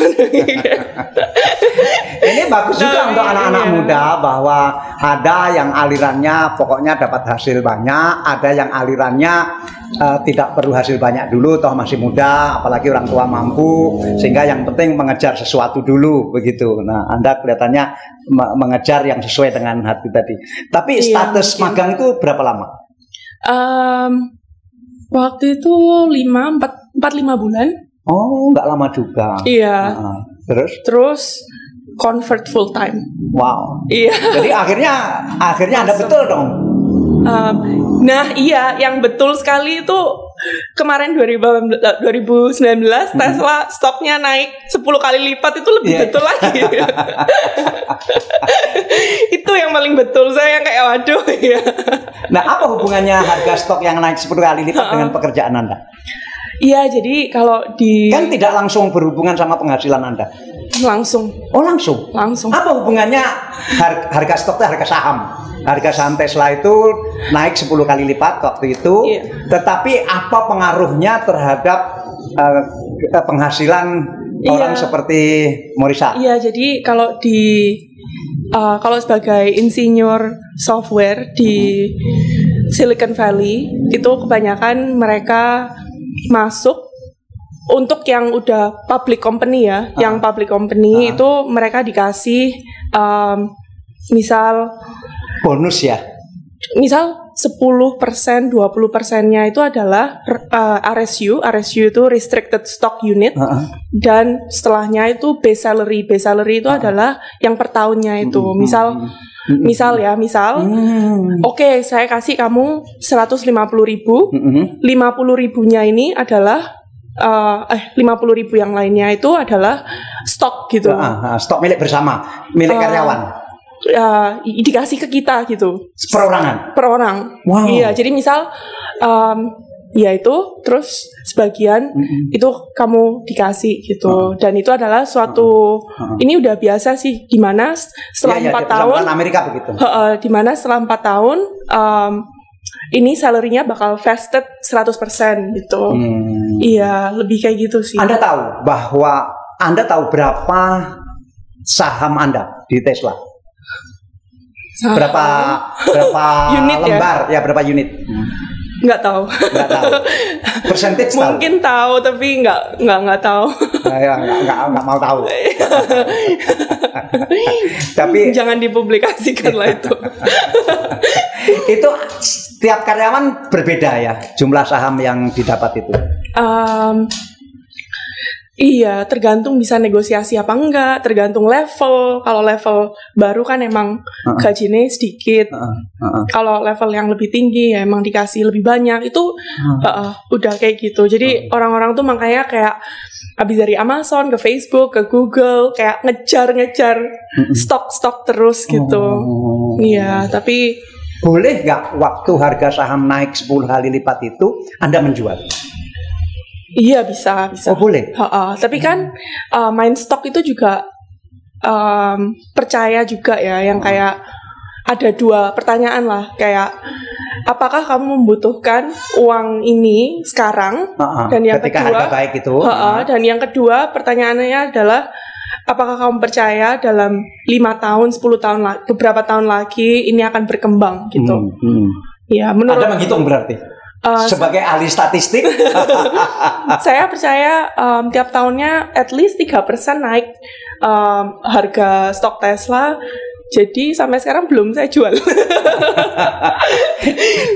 Ini 2.24 2.48
bagus 2.48 2.80
juga 2.80 3.04
Tapi, 3.04 3.10
untuk 3.12 3.24
anak-anak 3.26 3.64
iya. 3.64 3.72
muda 3.76 4.02
bahwa 4.16 4.58
ada 4.96 5.38
yang 5.52 5.68
alirannya 5.68 6.56
pokoknya 6.56 6.96
dapat 6.96 7.22
hasil 7.28 7.60
banyak, 7.60 8.10
ada 8.24 8.50
yang 8.54 8.70
alirannya 8.72 9.34
eh, 10.00 10.18
tidak 10.24 10.56
perlu 10.56 10.72
hasil 10.72 10.96
banyak 10.96 11.28
dulu, 11.28 11.60
toh 11.60 11.76
masih 11.76 12.00
muda, 12.00 12.56
apalagi 12.62 12.88
orang 12.88 13.04
tua 13.04 13.28
mampu, 13.28 14.00
sehingga 14.16 14.48
yang 14.48 14.64
penting 14.64 14.96
mengejar 14.96 15.36
sesuatu 15.36 15.84
dulu 15.84 16.32
begitu. 16.32 16.80
Nah, 16.80 17.04
anda 17.12 17.36
kelihatannya 17.44 17.84
me- 18.32 18.54
mengejar 18.56 19.04
yang 19.04 19.20
sesuai 19.20 19.52
dengan 19.52 19.84
hati 19.84 20.08
tadi. 20.08 20.34
Tapi 20.72 20.92
Iya, 21.04 21.04
status 21.12 21.60
mungkin. 21.60 21.64
magang 21.68 21.90
itu 22.00 22.06
berapa 22.16 22.40
lama? 22.40 22.66
Um, 23.44 24.12
waktu 25.12 25.60
itu 25.60 25.72
lima 26.08 26.56
empat 26.56 26.72
empat 26.96 27.12
lima 27.12 27.36
bulan 27.36 27.68
Oh, 28.04 28.52
nggak 28.52 28.66
lama 28.66 28.86
juga. 28.88 29.32
iya 29.44 29.90
Nah, 29.90 30.18
terus, 30.44 30.72
terus 30.82 31.22
convert 31.94 32.44
full 32.46 32.68
time 32.68 33.00
wow. 33.30 33.80
iya 33.86 34.12
Jadi 34.12 34.50
akhirnya, 34.50 34.92
akhirnya 35.34 35.78
anda 35.82 35.94
betul 35.94 36.22
dong. 36.26 36.48
Um, 37.24 37.56
nah 38.04 38.36
iya 38.36 38.76
yang 38.76 39.00
betul 39.00 39.32
sekali 39.32 39.80
itu 39.80 39.98
kemarin 40.74 41.16
2019 41.16 41.80
2019 42.04 42.60
Tesla 43.14 43.64
stoknya 43.66 44.20
naik 44.20 44.52
10 44.68 44.84
kali 44.84 45.18
lipat 45.24 45.52
itu 45.56 45.70
lebih 45.72 45.88
Iya. 45.90 46.00
betul 46.04 46.20
lagi 46.20 46.60
itu 49.32 49.52
yang 49.54 49.70
paling 49.72 49.94
betul 49.94 50.28
saya 50.30 50.60
kayak 50.60 50.82
waduh 50.84 51.22
ya 51.34 51.60
Nah, 52.26 52.42
apa 52.42 52.64
hubungannya 52.66 53.16
harga 53.16 53.54
stok 53.54 53.80
yang 53.80 54.00
naik 54.00 54.16
10 54.16 54.32
kali 54.34 54.60
lipat 54.66 54.86
dengan 54.90 55.08
pekerjaan 55.08 55.54
Anda? 55.54 55.76
Iya 56.58 56.86
jadi 56.86 57.28
kalau 57.28 57.62
di 57.74 58.08
Kan 58.08 58.28
tidak 58.28 58.52
langsung 58.52 58.90
berhubungan 58.90 59.34
sama 59.34 59.54
penghasilan 59.54 60.02
Anda. 60.04 60.26
langsung 60.76 61.30
Oh, 61.50 61.62
langsung. 61.62 62.10
langsung 62.10 62.50
Apa 62.50 62.74
hubungannya 62.74 63.22
har- 63.78 64.10
harga 64.10 64.34
stok 64.34 64.58
itu 64.58 64.64
harga 64.66 64.82
saham? 64.84 65.18
Harga 65.62 65.90
saham 65.90 66.14
Tesla 66.14 66.50
itu 66.50 66.74
naik 67.30 67.54
10 67.54 67.84
kali 67.84 68.04
lipat 68.04 68.42
waktu 68.42 68.74
itu. 68.74 68.94
Iya. 69.06 69.22
Tetapi 69.48 70.02
apa 70.02 70.38
pengaruhnya 70.44 71.22
terhadap 71.22 71.78
ke- 73.00 73.24
penghasilan 73.24 73.86
Iya. 74.42 74.50
orang 74.50 74.72
seperti 74.74 75.20
Morisa? 75.74 76.18
Iya, 76.18 76.36
jadi 76.36 76.82
kalau 76.82 77.16
di 77.16 77.70
uh, 78.50 78.76
kalau 78.76 78.98
sebagai 78.98 79.48
insinyur 79.48 80.36
software 80.54 81.32
di 81.32 81.86
Silicon 82.68 83.14
Valley 83.14 83.64
itu 83.88 84.10
kebanyakan 84.20 84.98
mereka 84.98 85.70
masuk 86.30 86.76
untuk 87.64 88.04
yang 88.04 88.28
udah 88.28 88.84
public 88.84 89.24
company 89.24 89.64
ya, 89.64 89.88
yang 89.96 90.20
public 90.20 90.52
company 90.52 91.08
Ah. 91.08 91.16
itu 91.16 91.28
mereka 91.48 91.80
dikasih 91.80 92.52
um, 92.92 93.48
misal 94.12 94.68
Bonus 95.40 95.80
ya? 95.80 95.96
misal 96.76 97.24
10%, 97.34 97.58
20 98.48 98.54
persennya 98.94 99.42
itu 99.50 99.58
adalah 99.58 100.22
uh, 100.48 100.78
RSU, 100.94 101.42
RSU 101.42 101.90
itu 101.90 102.02
restricted 102.06 102.62
stock 102.64 103.02
unit 103.02 103.34
Heeh. 103.34 103.62
dan 103.92 104.38
setelahnya 104.48 105.10
itu 105.10 105.42
base 105.42 105.66
salary 105.66 106.06
base 106.06 106.24
salary 106.24 106.62
itu 106.62 106.70
adalah 106.70 107.18
yang 107.42 107.58
per 107.58 107.68
tahunnya 107.68 108.22
itu 108.22 108.38
Mm-mm. 108.38 108.56
misal 108.56 108.86
Misal 109.46 109.98
ya 109.98 110.16
misal 110.16 110.64
Hmm. 110.64 111.40
oke 111.40 111.80
saya 111.80 112.04
kasih 112.04 112.32
kamu 112.34 112.80
150 112.96 113.44
ribu 113.84 114.32
Mm-mm. 114.32 114.80
50 114.80 114.88
ribunya 115.36 115.84
ini 115.84 116.10
adalah 116.10 116.80
uh, 117.14 117.68
eh 117.68 117.92
50 117.92 118.08
ribu 118.34 118.56
yang 118.56 118.72
lainnya 118.72 119.12
itu 119.12 119.28
adalah 119.30 119.84
stok 120.24 120.72
gitu 120.72 120.88
Ah, 120.88 121.34
ah, 121.34 121.36
stok 121.36 121.60
milik 121.60 121.76
bersama, 121.76 122.24
milik 122.50 122.74
Ah. 122.74 122.82
karyawan, 122.82 123.20
Uh, 123.84 124.40
dikasih 124.42 124.96
ke 124.96 125.12
kita 125.12 125.44
gitu 125.44 125.92
perorangan. 126.08 126.72
per 126.72 126.88
orang 126.88 127.16
Wow. 127.44 127.68
iya 127.68 127.92
jadi 127.92 128.08
misal 128.08 128.48
um, 128.98 129.52
ya 129.94 130.10
itu 130.10 130.34
terus 130.60 131.06
sebagian 131.24 131.88
Mm-mm. 131.88 132.28
itu 132.28 132.44
kamu 132.72 133.22
dikasih 133.24 133.78
gitu 133.80 134.34
dan 134.36 134.52
itu 134.52 134.68
adalah 134.68 135.06
suatu 135.06 135.78
Heeh. 135.88 136.16
ini 136.20 136.32
udah 136.36 136.54
biasa 136.54 136.94
sih 136.94 137.24
di 137.24 137.38
mana 137.38 137.78
setelah 138.10 138.36
Iya, 138.36 138.42
iya, 138.42 138.50
empat 138.50 138.62
di 138.62 138.70
tahun 138.70 138.90
perusahaan 138.90 139.14
Amerika 139.14 139.38
begitu. 139.48 139.70
heeh, 139.72 140.10
di 140.18 140.28
mana 140.28 140.50
setelah 140.52 140.78
empat 140.80 141.00
tahun 141.00 141.38
um, 141.70 142.14
ini 142.90 143.14
salary-nya 143.14 143.62
bakal 143.62 143.94
vested 143.96 144.42
100% 144.60 145.54
gitu 145.54 145.82
Hmm. 145.90 146.58
iya 146.58 147.08
lebih 147.10 147.38
kayak 147.38 147.56
gitu 147.62 147.78
sih 147.80 147.94
Anda 147.96 148.18
tahu 148.18 148.66
bahwa 148.66 149.30
Anda 149.56 149.86
tahu 149.86 150.10
berapa 150.10 150.60
saham 151.62 152.18
Anda 152.18 152.66
di 152.66 152.82
Tesla? 152.82 153.14
Saham. 154.74 154.98
Berapa 154.98 155.24
berapa 155.86 156.24
Unit 156.58 156.78
ya? 156.78 156.86
lembar? 156.90 157.16
Ya, 157.30 157.38
berapa 157.38 157.62
unit? 157.62 157.88
Nggak 158.82 159.00
tahu. 159.04 159.22
Nggak 159.28 159.70
tahu. 159.70 159.92
Mungkin 161.14 161.62
tahu 161.62 161.94
tapi 162.02 162.42
nggak 162.42 162.82
nggak 162.82 162.98
nggak 163.06 163.20
tahu. 163.22 163.46
Nah, 163.84 163.98
ya, 164.00 164.14
nggak, 164.18 164.38
nggak, 164.42 164.56
nggak 164.74 164.84
mau 164.84 164.98
tahu. 164.98 165.18
Tapi 167.98 168.18
Jangan 168.34 168.58
dipublikasikan 168.58 169.54
lah 169.54 169.68
itu. 169.70 169.94
itu 171.68 171.88
tiap 172.64 172.88
karyawan 172.88 173.52
berbeda 173.52 173.90
ya 174.00 174.16
jumlah 174.40 174.64
saham 174.64 174.96
yang 174.98 175.28
didapat 175.30 175.84
itu. 175.84 175.92
Um, 176.34 177.06
Iya, 178.54 179.02
tergantung 179.10 179.58
bisa 179.58 179.82
negosiasi 179.82 180.38
apa 180.38 180.54
enggak, 180.54 181.02
tergantung 181.02 181.50
level. 181.50 182.22
Kalau 182.22 182.42
level 182.46 182.94
baru 183.18 183.42
kan 183.42 183.58
emang 183.58 184.06
Uh-uh. 184.06 184.38
gajinya 184.38 184.78
sedikit. 184.86 185.50
Kalau 186.30 186.62
level 186.62 186.90
yang 186.94 187.10
lebih 187.10 187.34
tinggi 187.34 187.74
ya 187.74 187.82
emang 187.82 188.06
dikasih 188.06 188.46
lebih 188.46 188.62
banyak. 188.62 189.10
Itu 189.10 189.34
uh, 189.82 190.14
udah 190.30 190.54
kayak 190.54 190.78
gitu. 190.78 191.10
Jadi 191.10 191.50
orang-orang 191.50 191.98
tuh 191.98 192.06
makanya 192.06 192.46
kayak 192.46 192.74
habis 193.34 193.58
dari 193.58 193.74
Amazon 193.74 194.30
ke 194.30 194.38
Facebook, 194.38 194.94
ke 194.94 195.02
Google, 195.10 195.74
kayak 195.74 196.06
ngejar-ngejar 196.06 197.02
stok-stok 197.50 198.22
terus 198.22 198.70
gitu. 198.70 199.02
Oh. 199.02 199.74
Iya, 199.82 200.30
tapi 200.30 200.78
Boleh 201.24 201.64
nggak 201.64 201.96
waktu 201.96 202.32
harga 202.36 202.68
saham 202.68 203.08
naik 203.08 203.32
10 203.32 203.48
kali 203.64 203.88
lipat 203.88 204.18
itu 204.28 204.60
Anda 204.76 205.00
menjual? 205.00 205.40
Iya 206.76 207.00
bisa, 207.02 207.48
bisa. 207.48 207.72
Oh 207.72 207.78
boleh. 207.78 208.12
Ha-ha, 208.14 208.58
Tapi 208.58 208.78
kan 208.78 209.10
uh, 209.50 209.70
main 209.70 209.94
stok 209.94 210.28
itu 210.28 210.54
juga 210.54 210.84
um, 211.62 212.34
percaya 212.52 213.02
juga 213.02 213.38
ya, 213.38 213.62
yang 213.62 213.78
kayak 213.78 214.20
ada 214.84 215.08
dua 215.16 215.56
pertanyaan 215.56 216.04
lah, 216.04 216.24
kayak 216.36 216.68
apakah 217.48 217.80
kamu 217.88 218.20
membutuhkan 218.20 218.92
uang 219.16 219.64
ini 219.64 220.20
sekarang? 220.28 220.92
Heeh. 221.00 221.26
Dan 221.32 221.40
yang 221.42 221.56
Ketika 221.60 221.80
kedua- 221.88 222.04
harga 222.04 222.12
baik 222.12 222.32
itu. 222.44 222.54
Ha-ha, 222.60 222.92
Dan 223.08 223.20
yang 223.24 223.40
kedua 223.40 223.88
pertanyaannya 223.96 224.74
adalah 224.74 225.08
apakah 225.64 225.96
kamu 225.96 226.20
percaya 226.20 226.76
dalam 226.76 227.24
lima 227.48 227.80
tahun, 227.80 228.12
10 228.12 228.36
tahun 228.36 228.60
beberapa 228.84 229.24
tahun 229.24 229.48
lagi 229.48 230.12
ini 230.12 230.20
akan 230.20 230.44
berkembang 230.44 231.08
gitu? 231.08 231.32
Hmm, 231.32 231.56
hmm. 231.64 231.88
Ya, 232.28 232.52
menurut 232.56 232.80
Anda 232.80 232.96
menghitung 232.96 233.24
berarti 233.24 233.56
uh, 234.04 234.28
sebagai 234.28 234.60
ahli 234.60 234.86
statistik. 234.86 235.42
saya 236.86 237.08
percaya 237.08 237.72
um, 237.74 238.12
tiap 238.12 238.30
tahunnya 238.30 238.92
at 238.92 239.10
least 239.10 239.40
3% 239.40 239.64
naik 239.98 240.28
um, 240.84 241.40
harga 241.42 242.12
stok 242.12 242.38
Tesla. 242.38 243.00
Jadi 243.54 243.94
sampai 243.94 244.18
sekarang 244.18 244.50
belum 244.50 244.74
saya 244.74 244.88
jual. 244.90 245.14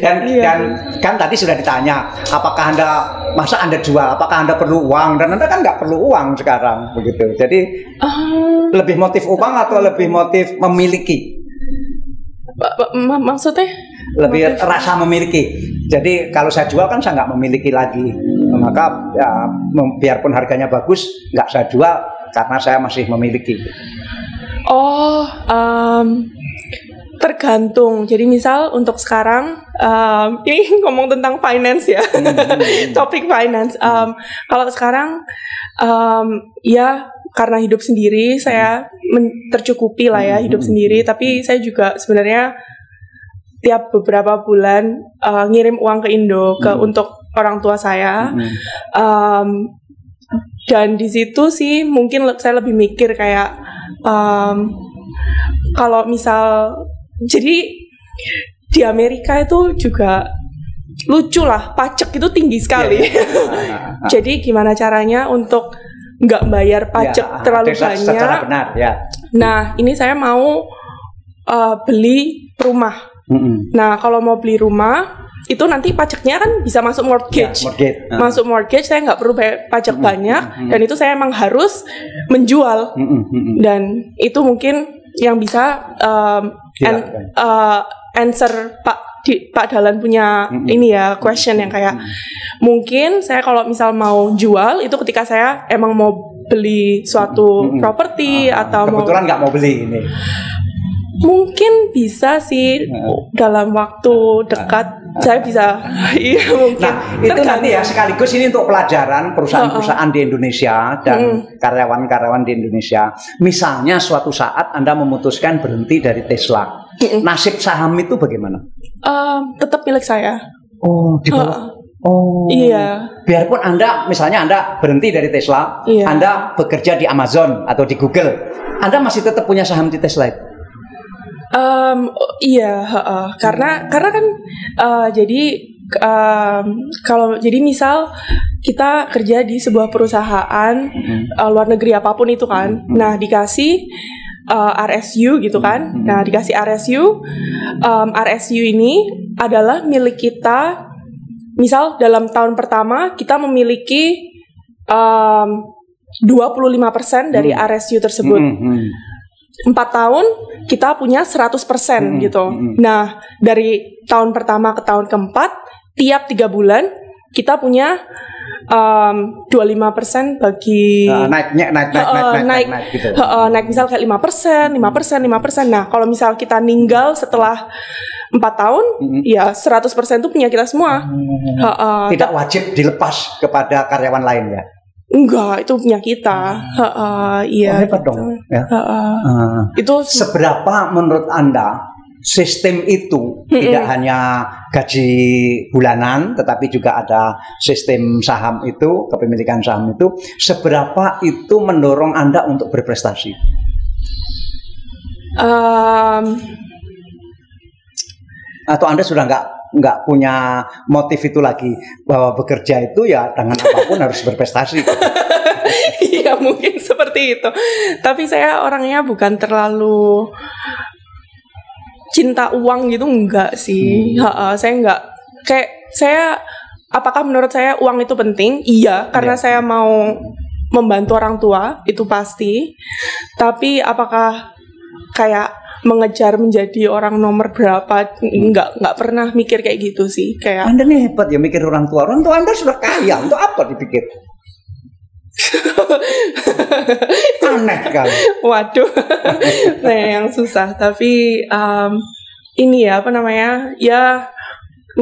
dan 0.05 0.17
Iya. 0.29 0.43
dan 0.45 0.59
kan 1.01 1.15
tadi 1.19 1.35
sudah 1.35 1.57
ditanya 1.59 2.07
apakah 2.29 2.71
anda 2.71 3.09
masa 3.35 3.59
anda 3.59 3.81
jual 3.81 4.05
apakah 4.05 4.45
anda 4.47 4.55
perlu 4.55 4.85
uang 4.87 5.19
dan 5.19 5.35
anda 5.35 5.49
kan 5.49 5.65
nggak 5.65 5.81
perlu 5.81 6.13
uang 6.13 6.37
sekarang 6.39 6.93
begitu 6.95 7.35
jadi 7.35 7.61
Ah, 7.99 8.71
lebih 8.71 8.95
motif 8.95 9.27
uang 9.27 9.55
atau 9.59 9.83
lebih 9.83 10.07
motif 10.07 10.55
memiliki 10.61 11.39
maksudnya? 13.23 13.71
Lebih 14.19 14.41
Motif- 14.51 14.67
rasa 14.67 14.93
memiliki. 14.99 15.43
Jadi 15.89 16.35
kalau 16.35 16.51
saya 16.51 16.67
jual 16.67 16.91
kan 16.91 16.99
saya 16.99 17.23
nggak 17.23 17.31
memiliki 17.39 17.71
lagi. 17.71 18.13
Maka 18.59 19.15
ya, 19.15 19.47
biarpun 20.03 20.35
harganya 20.35 20.67
bagus 20.67 21.07
nggak 21.31 21.49
saya 21.49 21.65
jual 21.71 21.95
karena 22.35 22.59
saya 22.59 22.83
masih 22.83 23.07
memiliki. 23.07 23.57
Oh, 24.69 25.25
um, 25.49 26.29
tergantung. 27.23 28.05
Jadi 28.05 28.27
misal 28.29 28.75
untuk 28.75 28.99
sekarang, 29.01 29.65
um, 29.81 30.31
ini 30.51 30.83
ngomong 30.83 31.09
tentang 31.15 31.39
finance 31.39 31.89
ya, 31.89 32.03
topik 32.99 33.31
finance. 33.31 33.79
Um, 33.79 34.19
kalau 34.51 34.67
sekarang, 34.69 35.23
um, 35.79 36.53
ya 36.67 37.09
karena 37.33 37.63
hidup 37.63 37.79
sendiri, 37.79 38.37
saya 38.37 38.91
men- 39.15 39.49
tercukupi 39.55 40.11
lah 40.11 40.27
ya 40.27 40.37
hidup 40.43 40.61
sendiri. 40.61 41.07
Tapi 41.07 41.47
saya 41.47 41.63
juga 41.63 41.95
sebenarnya 41.97 42.59
tiap 43.59 43.91
beberapa 43.91 44.41
bulan 44.41 44.95
uh, 45.19 45.47
ngirim 45.47 45.77
uang 45.77 45.99
ke 46.01 46.09
Indo 46.09 46.57
ke 46.57 46.71
Hmm. 46.71 46.85
untuk 46.85 47.11
orang 47.35 47.59
tua 47.59 47.75
saya. 47.75 48.31
Hmm. 48.31 48.51
Um, 48.93 49.49
dan 50.67 50.95
di 50.95 51.09
situ 51.09 51.49
sih 51.49 51.83
mungkin 51.83 52.23
le- 52.23 52.37
saya 52.37 52.61
lebih 52.61 52.73
mikir 52.73 53.13
kayak 53.13 53.57
um, 54.03 54.69
kalau 55.73 56.05
misal 56.05 56.77
jadi 57.19 57.65
di 58.69 58.81
Amerika 58.83 59.41
itu 59.41 59.73
juga 59.75 60.29
lucu 61.07 61.41
lah 61.41 61.73
pajak 61.73 62.13
itu 62.13 62.29
tinggi 62.29 62.59
sekali. 62.59 63.01
Iya, 63.01 63.23
iya. 63.25 63.77
jadi 64.13 64.33
gimana 64.39 64.75
caranya 64.75 65.27
untuk 65.27 65.73
nggak 66.19 66.45
bayar 66.47 66.83
pajak 66.91 67.27
Ya, 67.31 67.41
terlalu 67.41 67.67
secara- 67.73 67.95
banyak? 67.95 68.05
secara 68.05 68.35
benar 68.43 68.67
ya 68.75 68.93
Nah 69.33 69.59
ini 69.75 69.95
saya 69.95 70.13
mau 70.13 70.67
uh, 71.45 71.75
beli 71.83 72.51
rumah. 72.59 72.97
Nah 73.71 73.97
kalau 73.97 74.19
mau 74.19 74.37
beli 74.37 74.57
rumah 74.57 75.29
itu 75.47 75.65
nanti 75.65 75.93
pajaknya 75.93 76.37
kan 76.37 76.51
bisa 76.61 76.81
masuk 76.81 77.05
Ya, 77.05 77.09
mortgage 77.09 77.61
mortgage. 77.65 77.99
Ah. 78.07 78.19
masuk 78.19 78.45
mortgage 78.45 78.85
saya 78.85 79.01
nggak 79.01 79.17
perlu 79.17 79.33
bayar 79.33 79.65
pajak 79.67 79.97
Mm-mm, 79.97 80.05
banyak 80.05 80.43
mm-mm. 80.45 80.69
dan 80.69 80.79
itu 80.79 80.93
saya 80.93 81.11
emang 81.13 81.33
harus 81.33 81.89
menjual 82.29 82.93
mm-mm. 82.93 83.57
dan 83.57 83.81
itu 84.15 84.37
mungkin 84.39 84.85
yang 85.17 85.37
bisa 85.37 85.89
um, 85.99 86.53
an- 86.81 87.07
uh, 87.33 87.81
answer 88.13 88.77
Pak 88.83 89.25
di, 89.25 89.49
Pak 89.49 89.73
Dalan 89.73 89.97
punya 89.99 90.53
Mm-mm. 90.53 90.69
ini 90.69 90.93
ya 90.93 91.17
question 91.17 91.57
yang 91.57 91.73
kayak 91.73 91.97
mungkin 92.59 93.21
saya 93.21 93.41
kalau 93.41 93.65
misal 93.65 93.93
mau 93.93 94.35
jual 94.35 94.81
itu 94.81 94.95
ketika 94.99 95.25
saya 95.25 95.65
emang 95.67 95.93
mau 95.93 96.13
beli 96.45 97.05
suatu 97.05 97.73
Mm-mm. 97.73 97.81
properti 97.81 98.49
Ah, 98.49 98.69
atau 98.69 98.85
mau 98.85 99.01
kebetulan 99.01 99.25
nggak 99.25 99.41
mau 99.41 99.49
beli 99.49 99.73
ini 99.83 100.01
mungkin 101.19 101.91
bisa 101.91 102.39
sih 102.39 102.87
dalam 103.35 103.75
waktu 103.75 104.15
dekat 104.47 104.87
saya 105.19 105.43
bisa 105.43 105.65
iya 106.15 106.43
mungkin 106.55 106.79
Nah, 106.79 107.27
itu 107.27 107.43
nanti 107.43 107.75
ya 107.75 107.83
sekaligus 107.83 108.31
ini 108.39 108.55
untuk 108.55 108.71
pelajaran 108.71 109.35
perusahaan-perusahaan 109.35 110.11
di 110.15 110.21
Indonesia 110.23 110.95
dan 111.03 111.43
karyawan-karyawan 111.59 112.47
di 112.47 112.53
Indonesia. 112.55 113.11
Misalnya 113.43 113.99
suatu 113.99 114.31
saat 114.31 114.71
Anda 114.73 114.95
memutuskan 114.95 115.59
berhenti 115.59 115.99
dari 115.99 116.23
Tesla. 116.23 116.87
Mm-mm. 116.99 117.27
Nasib 117.27 117.59
saham 117.59 117.99
itu 117.99 118.15
bagaimana? 118.15 118.63
Um, 119.03 119.55
tetap 119.59 119.83
milik 119.83 120.03
saya 120.03 120.39
Oh, 120.79 121.19
di 121.19 121.35
bawah. 121.35 121.75
Oh. 121.99 122.47
iya 122.47 123.11
Biarpun 123.27 123.59
Anda 123.59 124.07
misalnya 124.07 124.47
Anda 124.47 124.59
berhenti 124.79 125.11
dari 125.11 125.35
Tesla, 125.35 125.83
Iya. 125.83 126.07
Anda 126.07 126.55
bekerja 126.55 126.95
di 126.95 127.11
Amazon 127.11 127.67
atau 127.67 127.83
di 127.83 127.99
Google, 127.99 128.55
Anda 128.79 129.03
masih 129.03 129.27
tetap 129.27 129.51
punya 129.51 129.67
saham 129.67 129.91
di 129.91 129.99
Tesla 129.99 130.31
itu. 130.31 130.39
Um, 131.49 132.13
iya, 132.45 132.85
heeh. 132.85 133.27
karena 133.41 133.89
karena 133.89 134.11
kan 134.13 134.27
uh, 134.77 135.09
jadi 135.09 135.43
um, 135.97 136.93
kalau 137.01 137.41
jadi 137.41 137.65
misal 137.65 138.13
kita 138.61 139.09
kerja 139.09 139.49
di 139.49 139.57
sebuah 139.57 139.89
perusahaan 139.89 140.77
uh, 141.41 141.49
luar 141.49 141.73
negeri 141.73 141.97
apa 141.97 142.13
pun 142.13 142.29
itu 142.29 142.45
kan, 142.45 142.85
nah 142.93 143.17
dikasih 143.17 143.89
uh, 144.53 144.77
RSU 144.93 145.41
gitu 145.41 145.57
kan, 145.65 145.97
nah 146.05 146.21
dikasih 146.21 146.53
RSU, 146.53 147.25
um, 147.81 148.09
RSU 148.13 148.63
ini 148.69 149.09
adalah 149.41 149.89
milik 149.89 150.21
kita. 150.21 150.85
Misal 151.59 151.97
dalam 151.99 152.31
tahun 152.31 152.55
pertama 152.55 153.17
kita 153.19 153.35
memiliki 153.41 154.31
um, 154.87 155.75
25% 156.25 157.35
dari 157.35 157.53
Hmm. 157.53 157.61
RSU 157.69 157.99
tersebut 158.01 158.41
Mm, 158.41 158.57
mm. 158.57 158.81
Empat 159.67 159.89
tahun 159.91 160.27
kita 160.71 160.95
punya 160.95 161.27
100% 161.27 161.59
Hmm, 161.99 162.19
gitu. 162.23 162.45
hmm. 162.47 162.79
Nah 162.79 163.19
dari 163.43 163.99
tahun 164.07 164.31
pertama 164.31 164.71
ke 164.73 164.83
tahun 164.83 165.11
keempat 165.11 165.51
tiap 165.95 166.31
tiga 166.31 166.47
bulan 166.47 166.87
kita 167.29 167.59
punya 167.59 167.99
um, 168.71 169.45
25% 169.51 170.39
bagi 170.39 171.09
Nah, 171.11 171.27
naiknya 171.27 171.67
naik 171.73 171.91
naik 171.91 172.07
naik 172.07 172.07
Heeh, 172.07 172.15
naik 172.15 172.33
naik, 172.33 172.47
naik. 172.47 172.67
naik 172.69 172.87
gitu. 172.95 173.09
Heeh, 173.13 173.45
naik 173.51 173.67
misal 173.67 173.85
kayak 173.85 174.03
5%, 174.05 174.69
5%, 174.79 175.21
5%. 175.27 175.67
Nah, 175.69 175.85
kalau 175.89 176.07
misal 176.07 176.31
kita 176.37 176.57
ninggal 176.59 177.13
setelah 177.13 177.69
empat 178.29 178.55
tahun, 178.61 178.85
Mm-mm. 179.01 179.23
ya 179.25 179.57
100% 179.57 179.89
itu 180.21 180.29
punya 180.29 180.49
kita 180.49 180.69
semua. 180.69 181.01
Heeh, 181.05 182.05
Tidak 182.15 182.31
wajib 182.31 182.63
dilepas 182.73 183.41
kepada 183.41 183.89
karyawan 183.89 184.21
lain 184.23 184.45
ya. 184.53 184.63
Enggak, 185.09 185.65
itu 185.65 185.73
punya 185.81 185.99
kita. 186.01 186.41
Heeh, 186.77 187.39
iya. 187.49 187.75
Oh, 187.77 187.83
hebat 187.85 188.01
gitu. 188.05 188.09
dong. 188.13 188.21
Ya. 188.53 188.63
Heeh. 188.69 189.13
Ah. 189.25 189.63
Itu 189.77 189.95
Seberapa 190.05 190.93
menurut 190.93 191.29
Anda 191.33 191.81
sistem 192.19 192.83
itu 192.85 193.47
Mm-mm. 193.47 193.63
tidak 193.63 193.85
hanya 193.87 194.19
gaji 194.75 195.09
bulanan 195.71 196.35
tetapi 196.35 196.67
juga 196.67 196.99
ada 196.99 197.39
sistem 197.63 198.19
saham 198.21 198.67
itu, 198.67 199.07
kepemilikan 199.09 199.63
saham 199.63 199.95
itu, 199.95 200.13
seberapa 200.37 201.23
itu 201.23 201.57
mendorong 201.63 202.13
Anda 202.19 202.45
untuk 202.45 202.69
berprestasi? 202.75 203.33
um, 205.39 206.25
Atau 208.69 208.85
Anda 208.85 209.01
sudah 209.01 209.25
nggak 209.25 209.45
nggak 209.75 210.09
punya 210.09 210.65
motif 210.89 211.21
itu 211.21 211.39
lagi 211.45 211.73
bahwa 212.09 212.33
bekerja 212.35 212.81
itu 212.89 213.05
ya 213.05 213.33
dengan 213.37 213.57
apa 213.59 213.85
pun 213.85 213.99
harus 214.05 214.21
berprestasi. 214.25 214.81
Iya 216.01 216.41
mungkin 216.41 216.81
seperti 216.81 217.37
itu. 217.37 217.49
Tapi 218.01 218.25
saya 218.25 218.65
orangnya 218.65 219.05
bukan 219.05 219.37
terlalu 219.37 220.33
cinta 222.13 222.51
uang 222.57 222.89
gitu 222.89 223.05
enggak 223.05 223.53
sih. 223.55 224.17
Ha-ha, 224.17 224.57
saya 224.57 224.73
enggak 224.81 225.01
kayak 225.45 225.69
saya 225.93 226.41
apakah 226.89 227.25
menurut 227.25 227.53
saya 227.53 227.77
uang 227.81 228.01
itu 228.01 228.17
penting? 228.17 228.65
Iya, 228.65 229.13
karena 229.13 229.37
Iya. 229.37 229.43
saya 229.45 229.59
mau 229.61 230.17
membantu 230.73 231.17
orang 231.17 231.37
tua 231.41 231.81
itu 231.85 232.05
pasti. 232.09 232.73
Tapi 233.37 233.81
apakah 233.81 234.53
kayak 235.13 235.53
mengejar 235.89 236.37
menjadi 236.37 236.93
orang 236.93 237.17
nomor 237.17 237.57
berapa? 237.57 238.21
Enggak, 238.21 238.77
enggak 238.77 238.95
pernah 239.01 239.33
mikir 239.33 239.65
kayak 239.65 239.81
gitu 239.81 240.13
sih. 240.13 240.37
Kayak 240.37 240.69
Anda 240.69 240.85
nih 240.85 241.09
hebat 241.09 241.33
ya 241.33 241.41
mikir 241.41 241.65
orang 241.65 241.89
tua. 241.89 242.05
Orang 242.05 242.21
tua 242.21 242.37
Anda 242.37 242.53
sudah 242.53 242.77
kaya, 242.77 243.25
untuk 243.25 243.41
apa 243.41 243.65
dipikir? 243.73 244.05
Aneh 247.49 247.81
kan. 247.89 248.09
Waduh, 248.45 248.91
nah 249.85 249.97
yang 249.97 250.29
susah. 250.29 250.77
Tapi 250.77 251.41
em, 251.49 251.93
ini 252.61 252.85
ya 252.85 253.01
apa 253.01 253.09
namanya? 253.09 253.73
Ya 253.81 254.29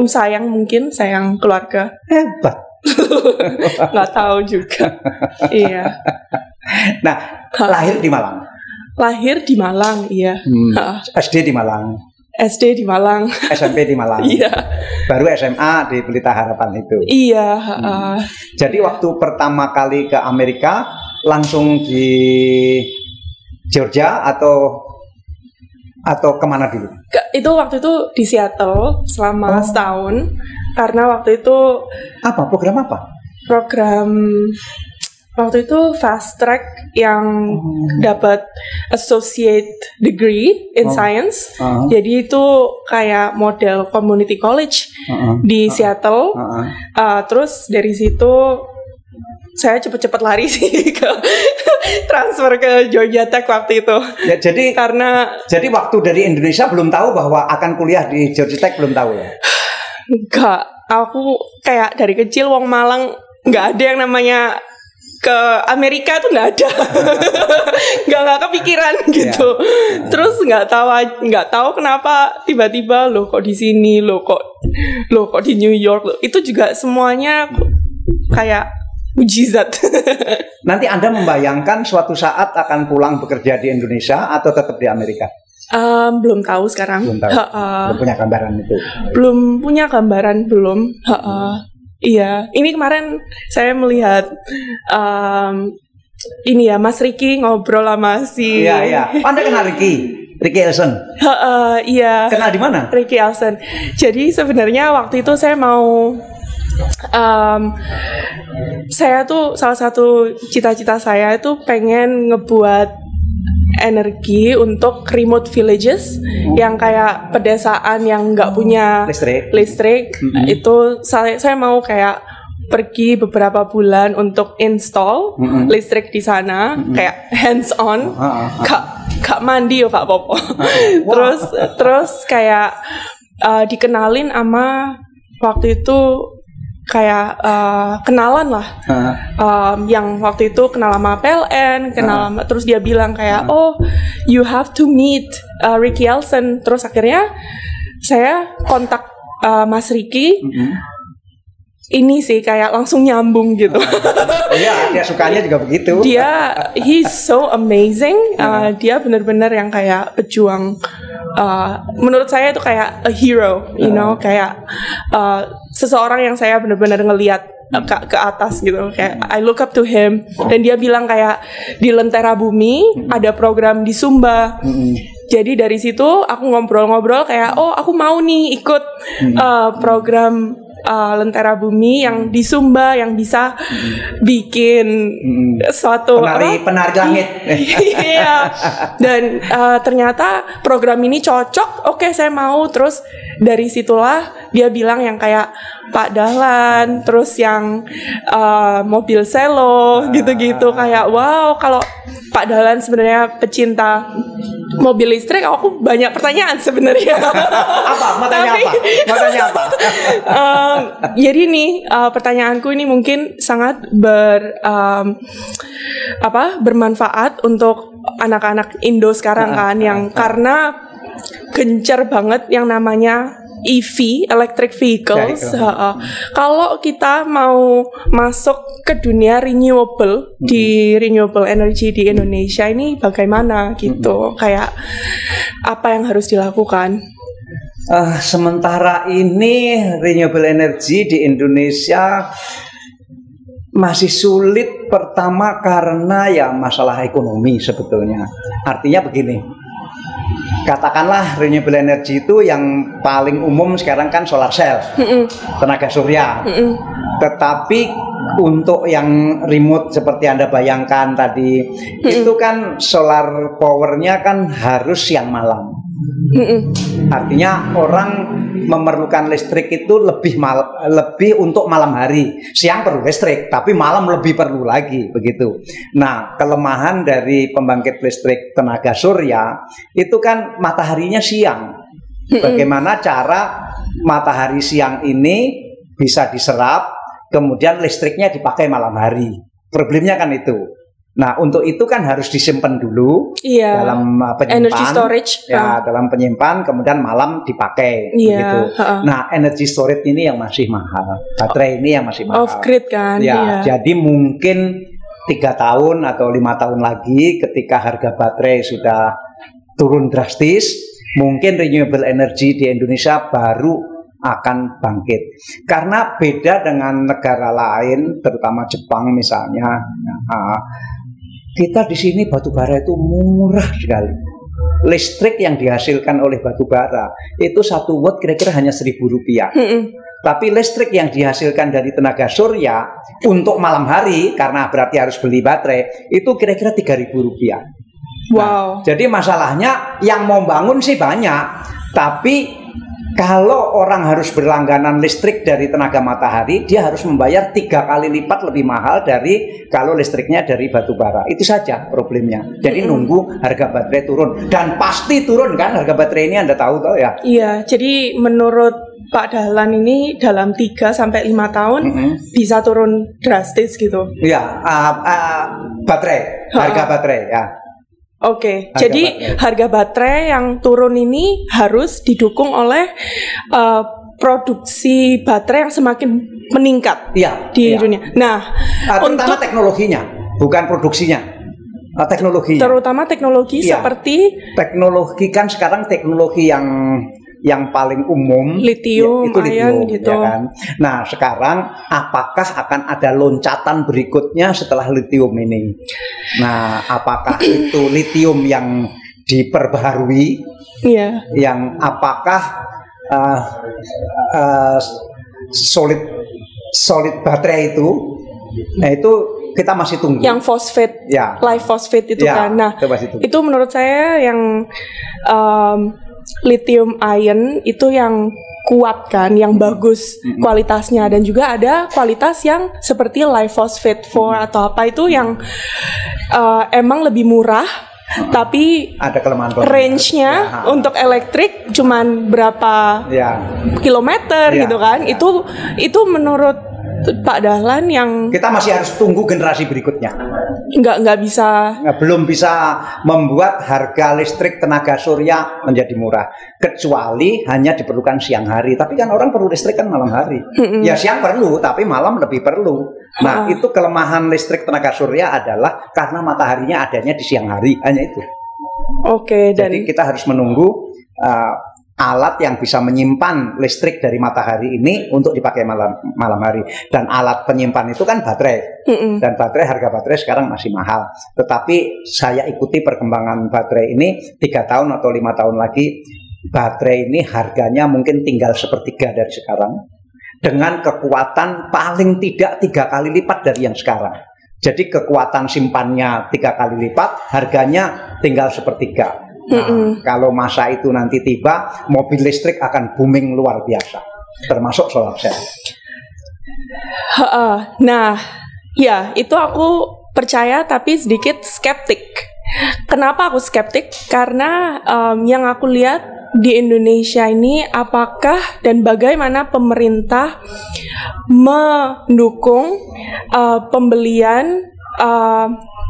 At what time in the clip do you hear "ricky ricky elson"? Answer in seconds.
99.65-100.93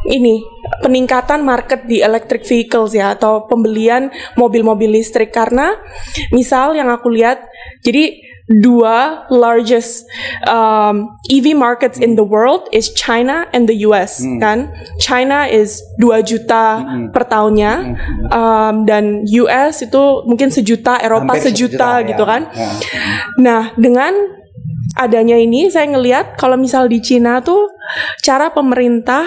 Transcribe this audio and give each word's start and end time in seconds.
ini 0.07 0.43
peningkatan 0.81 1.43
market 1.43 1.83
di 1.83 1.99
electric 1.99 2.47
vehicles 2.47 2.95
ya 2.95 3.13
atau 3.13 3.45
pembelian 3.45 4.07
mobil-mobil 4.39 4.95
listrik. 4.95 5.35
Karena 5.35 5.75
misal 6.31 6.73
yang 6.73 6.87
aku 6.87 7.11
lihat 7.11 7.43
jadi 7.83 8.23
dua 8.47 9.27
largest 9.27 10.07
um, 10.47 11.11
EV 11.27 11.51
markets 11.51 11.99
in 11.99 12.15
the 12.15 12.23
world 12.23 12.63
is 12.71 12.87
China 12.95 13.43
and 13.51 13.67
the 13.67 13.83
US 13.83 14.23
kan? 14.39 14.71
China 15.03 15.51
is 15.51 15.83
2 15.99 16.23
juta 16.23 16.79
per 17.11 17.27
tahunnya 17.27 17.73
um, 18.31 18.87
dan 18.87 19.27
US 19.43 19.83
itu 19.83 20.23
mungkin 20.23 20.47
sejuta 20.47 20.95
Eropa 21.03 21.35
Hampir 21.35 21.51
sejuta, 21.51 21.99
ya. 21.99 22.07
gitu 22.07 22.23
kan? 22.23 22.47
Ya. 22.55 22.71
Nah, 23.35 23.61
dengan 23.75 24.15
adanya 24.95 25.35
ini 25.35 25.67
saya 25.67 25.91
ngelihat 25.91 26.39
kalau 26.39 26.55
misal 26.55 26.87
di 26.87 27.03
Cina 27.03 27.43
tuh 27.43 27.67
cara 28.17 28.49
pemerintah 28.49 29.25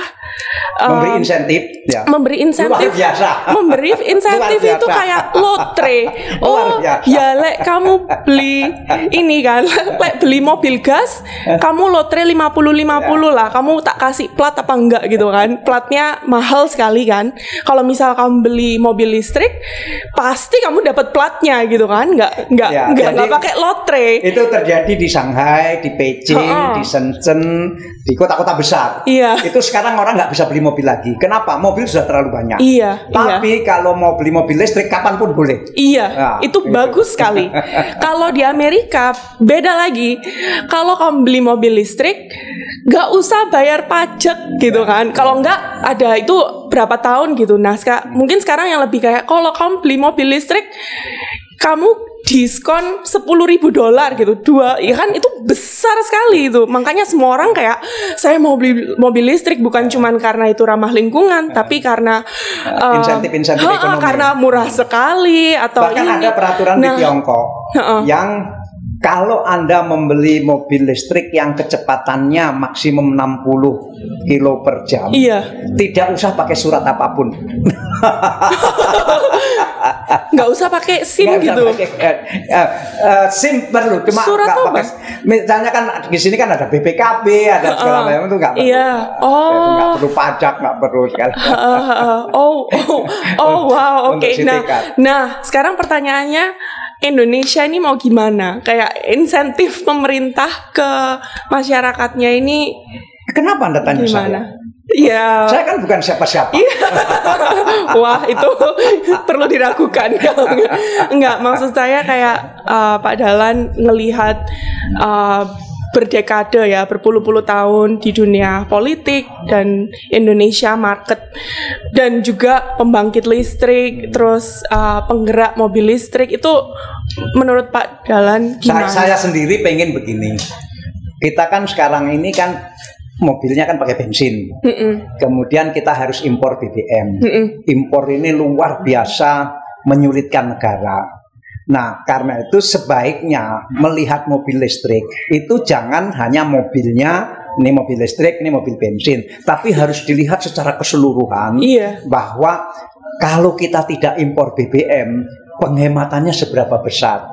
memberi 0.81 1.11
um, 1.11 1.19
insentif 1.19 1.63
ya. 1.85 2.03
memberi 2.07 2.37
insentif 2.39 2.89
Luar 2.89 2.97
biasa. 2.97 3.29
memberi 3.51 3.91
insentif 4.15 4.59
Luar 4.59 4.73
itu 4.73 4.87
biasa. 4.87 4.97
kayak 4.97 5.23
lotre 5.35 5.99
oh 6.47 6.79
ya 7.05 7.27
lek 7.35 7.57
kamu 7.61 7.93
beli 8.25 8.71
ini 9.11 9.39
kan 9.41 9.67
lek 10.01 10.15
beli 10.19 10.39
mobil 10.39 10.79
gas 10.79 11.21
kamu 11.59 11.89
lotre 11.89 12.23
50 12.23 12.37
50 12.37 12.87
Ya. 13.11 13.29
lah 13.29 13.49
kamu 13.49 13.73
tak 13.81 13.97
kasih 13.99 14.31
plat 14.31 14.55
apa 14.55 14.73
enggak 14.73 15.03
gitu 15.07 15.29
kan 15.29 15.61
platnya 15.61 16.07
mahal 16.25 16.65
sekali 16.65 17.05
kan 17.05 17.35
kalau 17.63 17.83
misal 17.83 18.13
kamu 18.13 18.41
beli 18.41 18.77
mobil 18.77 19.11
listrik 19.11 19.51
pasti 20.13 20.57
kamu 20.59 20.81
dapat 20.85 21.11
platnya 21.11 21.65
gitu 21.65 21.85
kan 21.85 22.07
nggak 22.09 22.33
nggak 22.49 22.71
Ya, 22.71 22.87
nggak 22.89 23.03
jadi- 23.05 23.17
nggak 23.17 23.31
pakai 23.33 23.53
lotre 23.57 24.09
Itu 24.23 24.43
terjadi 24.47 24.93
di 24.93 25.07
Shanghai, 25.07 25.79
di 25.79 25.91
Beijing, 25.91 26.39
Ha-ha. 26.39 26.73
di 26.73 26.83
Shenzhen, 26.83 27.41
di 28.01 28.13
kota-kota 28.15 28.50
besar. 28.57 28.91
Iya. 29.05 29.39
Itu 29.43 29.61
sekarang 29.61 29.95
orang 29.95 30.17
nggak 30.17 30.31
bisa 30.33 30.49
beli 30.49 30.59
mobil 30.59 30.83
lagi. 30.83 31.13
Kenapa? 31.19 31.61
Mobil 31.61 31.85
sudah 31.85 32.09
terlalu 32.09 32.31
banyak. 32.33 32.59
iya 32.59 33.05
iya 33.07 33.37
Tapi 33.39 33.63
kalau 33.63 33.93
mau 33.93 34.17
beli 34.17 34.33
mobil 34.33 34.57
listrik 34.57 34.89
kapan 34.89 35.21
pun 35.21 35.37
boleh. 35.37 35.69
Iya, 35.75 36.07
Nah, 36.11 36.37
itu 36.41 36.59
itu. 36.65 36.73
bagus 36.73 37.15
sekali. 37.15 37.47
Kalau 38.05 38.33
di 38.33 38.43
Amerika 38.43 39.13
beda 39.39 39.77
lagi. 39.77 40.17
Kalau 40.67 40.97
kamu 40.97 41.23
beli 41.23 41.41
mobil 41.41 41.73
listrik, 41.77 42.31
nggak 42.87 43.09
usah 43.13 43.51
bayar 43.53 43.87
pajak 43.87 44.59
gitu 44.59 44.83
kan. 44.85 45.13
Kalau 45.13 45.39
nggak 45.39 45.59
ada 45.85 46.17
itu 46.17 46.35
berapa 46.71 46.97
tahun 46.99 47.35
gitu. 47.37 47.59
Nah, 47.59 47.77
mungkin 48.11 48.39
sekarang 48.41 48.71
yang 48.71 48.81
lebih 48.81 49.03
kayak 49.03 49.27
kalau 49.27 49.51
kamu 49.53 49.83
beli 49.83 49.97
mobil 49.99 50.27
listrik, 50.31 50.65
kamu 51.59 52.10
diskon 52.31 53.03
10.000 53.03 53.27
ribu 53.27 53.69
dolar 53.69 54.15
gitu 54.15 54.39
dua 54.39 54.79
ya 54.79 54.95
kan 54.95 55.11
itu 55.11 55.27
besar 55.43 55.99
sekali 56.01 56.47
itu 56.47 56.63
makanya 56.65 57.03
semua 57.03 57.35
orang 57.35 57.51
kayak 57.51 57.83
saya 58.15 58.39
mau 58.39 58.55
beli 58.55 58.95
mobil 58.95 59.27
listrik 59.27 59.59
bukan 59.59 59.91
cuman 59.91 60.15
karena 60.17 60.47
itu 60.47 60.63
ramah 60.63 60.91
lingkungan 60.91 61.51
tapi 61.51 61.83
karena 61.83 62.23
uh, 62.65 62.95
Insentif-insentif 62.97 63.61
ha-ha, 63.61 63.75
ekonomi. 63.77 63.99
karena 63.99 64.29
murah 64.33 64.69
sekali 64.71 65.51
atau 65.53 65.83
Bahkan 65.83 66.05
ini. 66.07 66.15
ada 66.17 66.31
peraturan 66.31 66.75
di 66.77 66.87
Nah, 66.87 66.95
Tiongkok 66.97 67.45
Ha-ha. 67.73 67.97
yang 68.05 68.29
kalau 69.01 69.49
Anda 69.49 69.81
membeli 69.81 70.45
mobil 70.45 70.85
listrik 70.85 71.33
yang 71.33 71.57
kecepatannya 71.57 72.53
maksimum 72.53 73.17
60 73.17 74.29
kilo 74.29 74.61
per 74.61 74.85
jam, 74.85 75.09
Iya, 75.09 75.41
tidak 75.73 76.21
usah 76.21 76.37
pakai 76.37 76.53
surat 76.53 76.85
apa 76.85 77.17
pun. 77.17 77.33
nggak 80.31 80.49
usah 80.53 80.69
pakai 80.69 81.01
SIM 81.03 81.27
Nggak 81.33 81.41
usah 81.41 81.55
gitu. 81.57 81.63
pakai, 81.73 81.89
eh, 81.97 82.17
eh, 82.53 83.27
SIM 83.33 83.73
perlu, 83.73 84.05
cuma 84.05 84.21
Surat 84.21 84.47
nggak 84.47 84.59
apa? 84.61 84.69
pakai. 84.69 84.85
Misalnya 85.25 85.71
kan 85.73 85.85
di 86.13 86.19
sini 86.21 86.37
kan 86.37 86.49
ada 86.53 86.69
BPKB, 86.69 87.27
ada 87.49 87.69
segala 87.81 87.99
Ha-ha. 88.05 88.09
macam 88.09 88.23
itu 88.29 88.37
nggak 88.37 88.53
perlu. 88.53 88.69
Iya. 88.69 88.91
Oh. 89.25 89.77
Nggak 89.81 89.91
perlu 89.97 90.11
pajak, 90.13 90.55
nggak 90.61 90.77
perlu 90.77 91.03
segala. 91.09 91.33
Uh, 91.35 91.51
uh, 91.51 91.81
uh, 91.89 92.21
oh, 92.37 92.59
oh, 92.69 93.01
oh, 93.41 93.59
wow, 93.73 94.13
oke. 94.15 94.29
Untuk 94.29 94.45
Nah, 94.45 94.61
nah, 94.97 95.25
sekarang 95.41 95.77
pertanyaannya 95.77 96.45
Indonesia 97.01 97.65
ini 97.65 97.81
mau 97.81 97.97
gimana? 97.97 98.61
Kayak 98.61 98.93
insentif 99.09 99.85
pemerintah 99.85 100.73
ke 100.73 100.91
masyarakatnya 101.49 102.31
ini 102.41 102.77
Kenapa 103.31 103.71
Anda 103.71 103.81
tanya 103.81 104.05
saya? 104.05 104.27
gimana? 104.27 104.41
Ya, 104.91 105.47
Saya 105.47 105.63
kan 105.63 105.79
bukan 105.79 106.03
siapa-siapa. 106.03 106.51
wah 107.95 108.27
itu 108.27 108.51
perlu 109.23 109.47
diragukan. 109.47 110.11
Enggak, 111.15 111.37
maksud 111.39 111.71
saya 111.71 112.03
kayak 112.03 112.67
uh, 112.67 112.99
Pak 112.99 113.15
Dalan 113.23 113.71
ngelihat 113.79 114.43
uh, 114.99 115.47
berdekade 115.91 116.63
ya, 116.71 116.87
berpuluh-puluh 116.87 117.43
tahun 117.43 117.99
di 117.99 118.15
dunia 118.15 118.67
politik 118.71 119.27
dan 119.51 119.91
Indonesia 120.11 120.79
market 120.79 121.19
dan 121.91 122.23
juga 122.23 122.79
pembangkit 122.79 123.27
listrik, 123.27 124.15
terus 124.15 124.63
uh, 124.71 125.03
penggerak 125.11 125.59
mobil 125.59 125.91
listrik 125.91 126.31
itu 126.31 126.53
menurut 127.35 127.75
Pak 127.75 128.07
Dalan 128.07 128.59
Saya, 128.59 128.63
gimana? 128.63 128.89
saya 128.89 129.17
sendiri 129.19 129.63
pengen 129.67 129.91
begini. 129.91 130.39
Kita 131.21 131.53
kan 131.53 131.69
sekarang 131.69 132.15
ini 132.15 132.33
kan 132.33 132.73
mobilnya 133.21 133.69
kan 133.69 133.77
pakai 133.77 134.01
bensin. 134.01 134.49
Mm-mm, 134.65 135.21
Kemudian 135.21 135.77
kita 135.77 135.93
harus 135.93 136.25
impor 136.25 136.57
BBM. 136.57 137.21
mm-mm. 137.21 137.47
Impor 137.69 138.09
ini 138.09 138.33
luar 138.33 138.81
biasa 138.81 139.53
menyulitkan 139.85 140.57
negara. 140.57 141.20
Nah, 141.71 142.03
karena 142.03 142.43
itu 142.43 142.59
sebaiknya 142.59 143.71
melihat 143.79 144.27
mobil 144.27 144.59
listrik 144.59 145.07
itu 145.31 145.63
jangan 145.63 146.11
hanya 146.19 146.43
mobilnya 146.43 147.41
ini 147.59 147.71
mobil 147.75 147.99
listrik, 147.99 148.39
ini 148.43 148.51
mobil 148.51 148.79
bensin, 148.79 149.27
tapi 149.43 149.75
harus 149.75 150.07
dilihat 150.07 150.39
secara 150.39 150.79
keseluruhan 150.79 151.59
Iya. 151.59 152.07
bahwa 152.07 152.71
kalau 153.19 153.59
kita 153.59 153.85
tidak 153.91 154.17
impor 154.23 154.55
BBM, 154.55 155.27
penghematannya 155.59 156.33
seberapa 156.33 156.79
besar. 156.81 157.27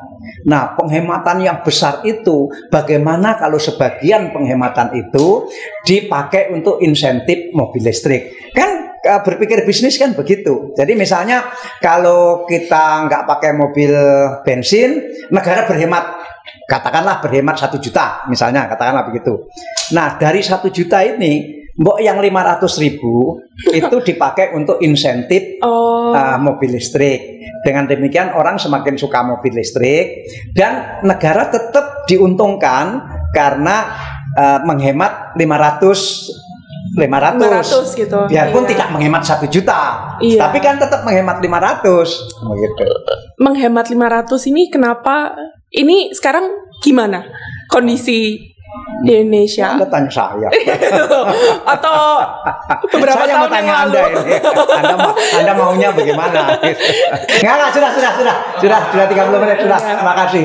Nah, 0.43 0.75
penghematan 0.75 1.39
yang 1.39 1.63
besar 1.63 2.03
itu 2.03 2.51
bagaimana 2.67 3.39
kalau 3.39 3.55
sebagian 3.55 4.35
penghematan 4.35 4.91
itu 4.97 5.47
dipakai 5.87 6.51
untuk 6.51 6.83
insentif 6.83 7.53
mobil 7.55 7.87
listrik? 7.87 8.51
Kan 8.51 8.86
berpikir 9.03 9.63
bisnis 9.63 9.95
kan 9.95 10.13
begitu. 10.13 10.73
Jadi 10.75 10.93
misalnya 10.97 11.47
kalau 11.79 12.45
kita 12.49 13.07
nggak 13.07 13.23
pakai 13.29 13.51
mobil 13.55 13.93
bensin, 14.43 15.03
negara 15.29 15.63
berhemat 15.69 16.17
katakanlah 16.67 17.23
berhemat 17.23 17.55
satu 17.55 17.79
juta 17.79 18.27
misalnya 18.27 18.67
katakanlah 18.67 19.07
begitu. 19.07 19.47
Nah 19.95 20.19
dari 20.19 20.43
satu 20.43 20.67
juta 20.67 20.99
ini, 21.03 21.63
mbok 21.79 22.01
yang 22.03 22.19
500 22.19 22.83
ribu 22.83 23.39
itu 23.71 23.95
dipakai 24.11 24.51
untuk 24.57 24.81
insentif 24.83 25.61
Oh. 25.63 26.11
uh, 26.11 26.37
mobil 26.39 26.75
listrik. 26.75 27.39
Dengan 27.65 27.89
demikian 27.89 28.31
orang 28.37 28.61
semakin 28.61 28.95
suka 28.95 29.25
mobil 29.25 29.51
listrik 29.51 30.29
dan 30.55 31.01
negara 31.03 31.49
tetap 31.49 32.05
diuntungkan 32.07 33.01
karena 33.33 33.91
uh, 34.37 34.59
menghemat 34.63 35.35
500 35.35 36.46
500 36.97 37.37
500 37.37 37.93
gitu. 37.93 38.19
biarpun 38.25 38.63
Iya. 38.65 38.69
tidak 38.73 38.87
menghemat 38.89 39.21
satu 39.21 39.45
juta 39.45 39.81
Iya. 40.17 40.49
tapi 40.49 40.57
kan 40.59 40.81
tetap 40.81 41.05
menghemat 41.05 41.37
500 41.37 41.85
begitu 42.41 42.87
menghemat 43.37 43.85
500 43.85 44.49
ini 44.49 44.67
kenapa? 44.67 45.37
Ini 45.67 46.15
sekarang 46.15 46.47
gimana 46.79 47.27
kondisi 47.67 48.39
di 49.03 49.11
Indonesia? 49.13 49.75
Anda 49.75 49.85
tanya 49.91 50.09
saya. 50.09 50.47
Atau 51.75 51.97
beberapa 52.87 53.27
saya 53.27 53.35
mau 53.35 53.45
tahun 53.45 53.51
yang 53.51 53.51
tanya 53.51 53.73
lalu? 53.83 53.97
Anda 53.99 54.01
ini. 54.07 54.33
Anda, 54.73 54.95
mau, 54.95 55.13
anda 55.13 55.51
maunya 55.53 55.89
bagaimana? 55.91 56.41
Nggak 57.43 57.53
nggak 57.59 57.71
sudah 57.75 57.89
sudah 57.93 58.11
sudah. 58.15 58.35
Sudah 58.63 58.79
sudah 58.89 59.05
30 59.11 59.43
menit 59.43 59.57
sudah. 59.61 59.79
Terima 59.81 60.13
kasih 60.25 60.43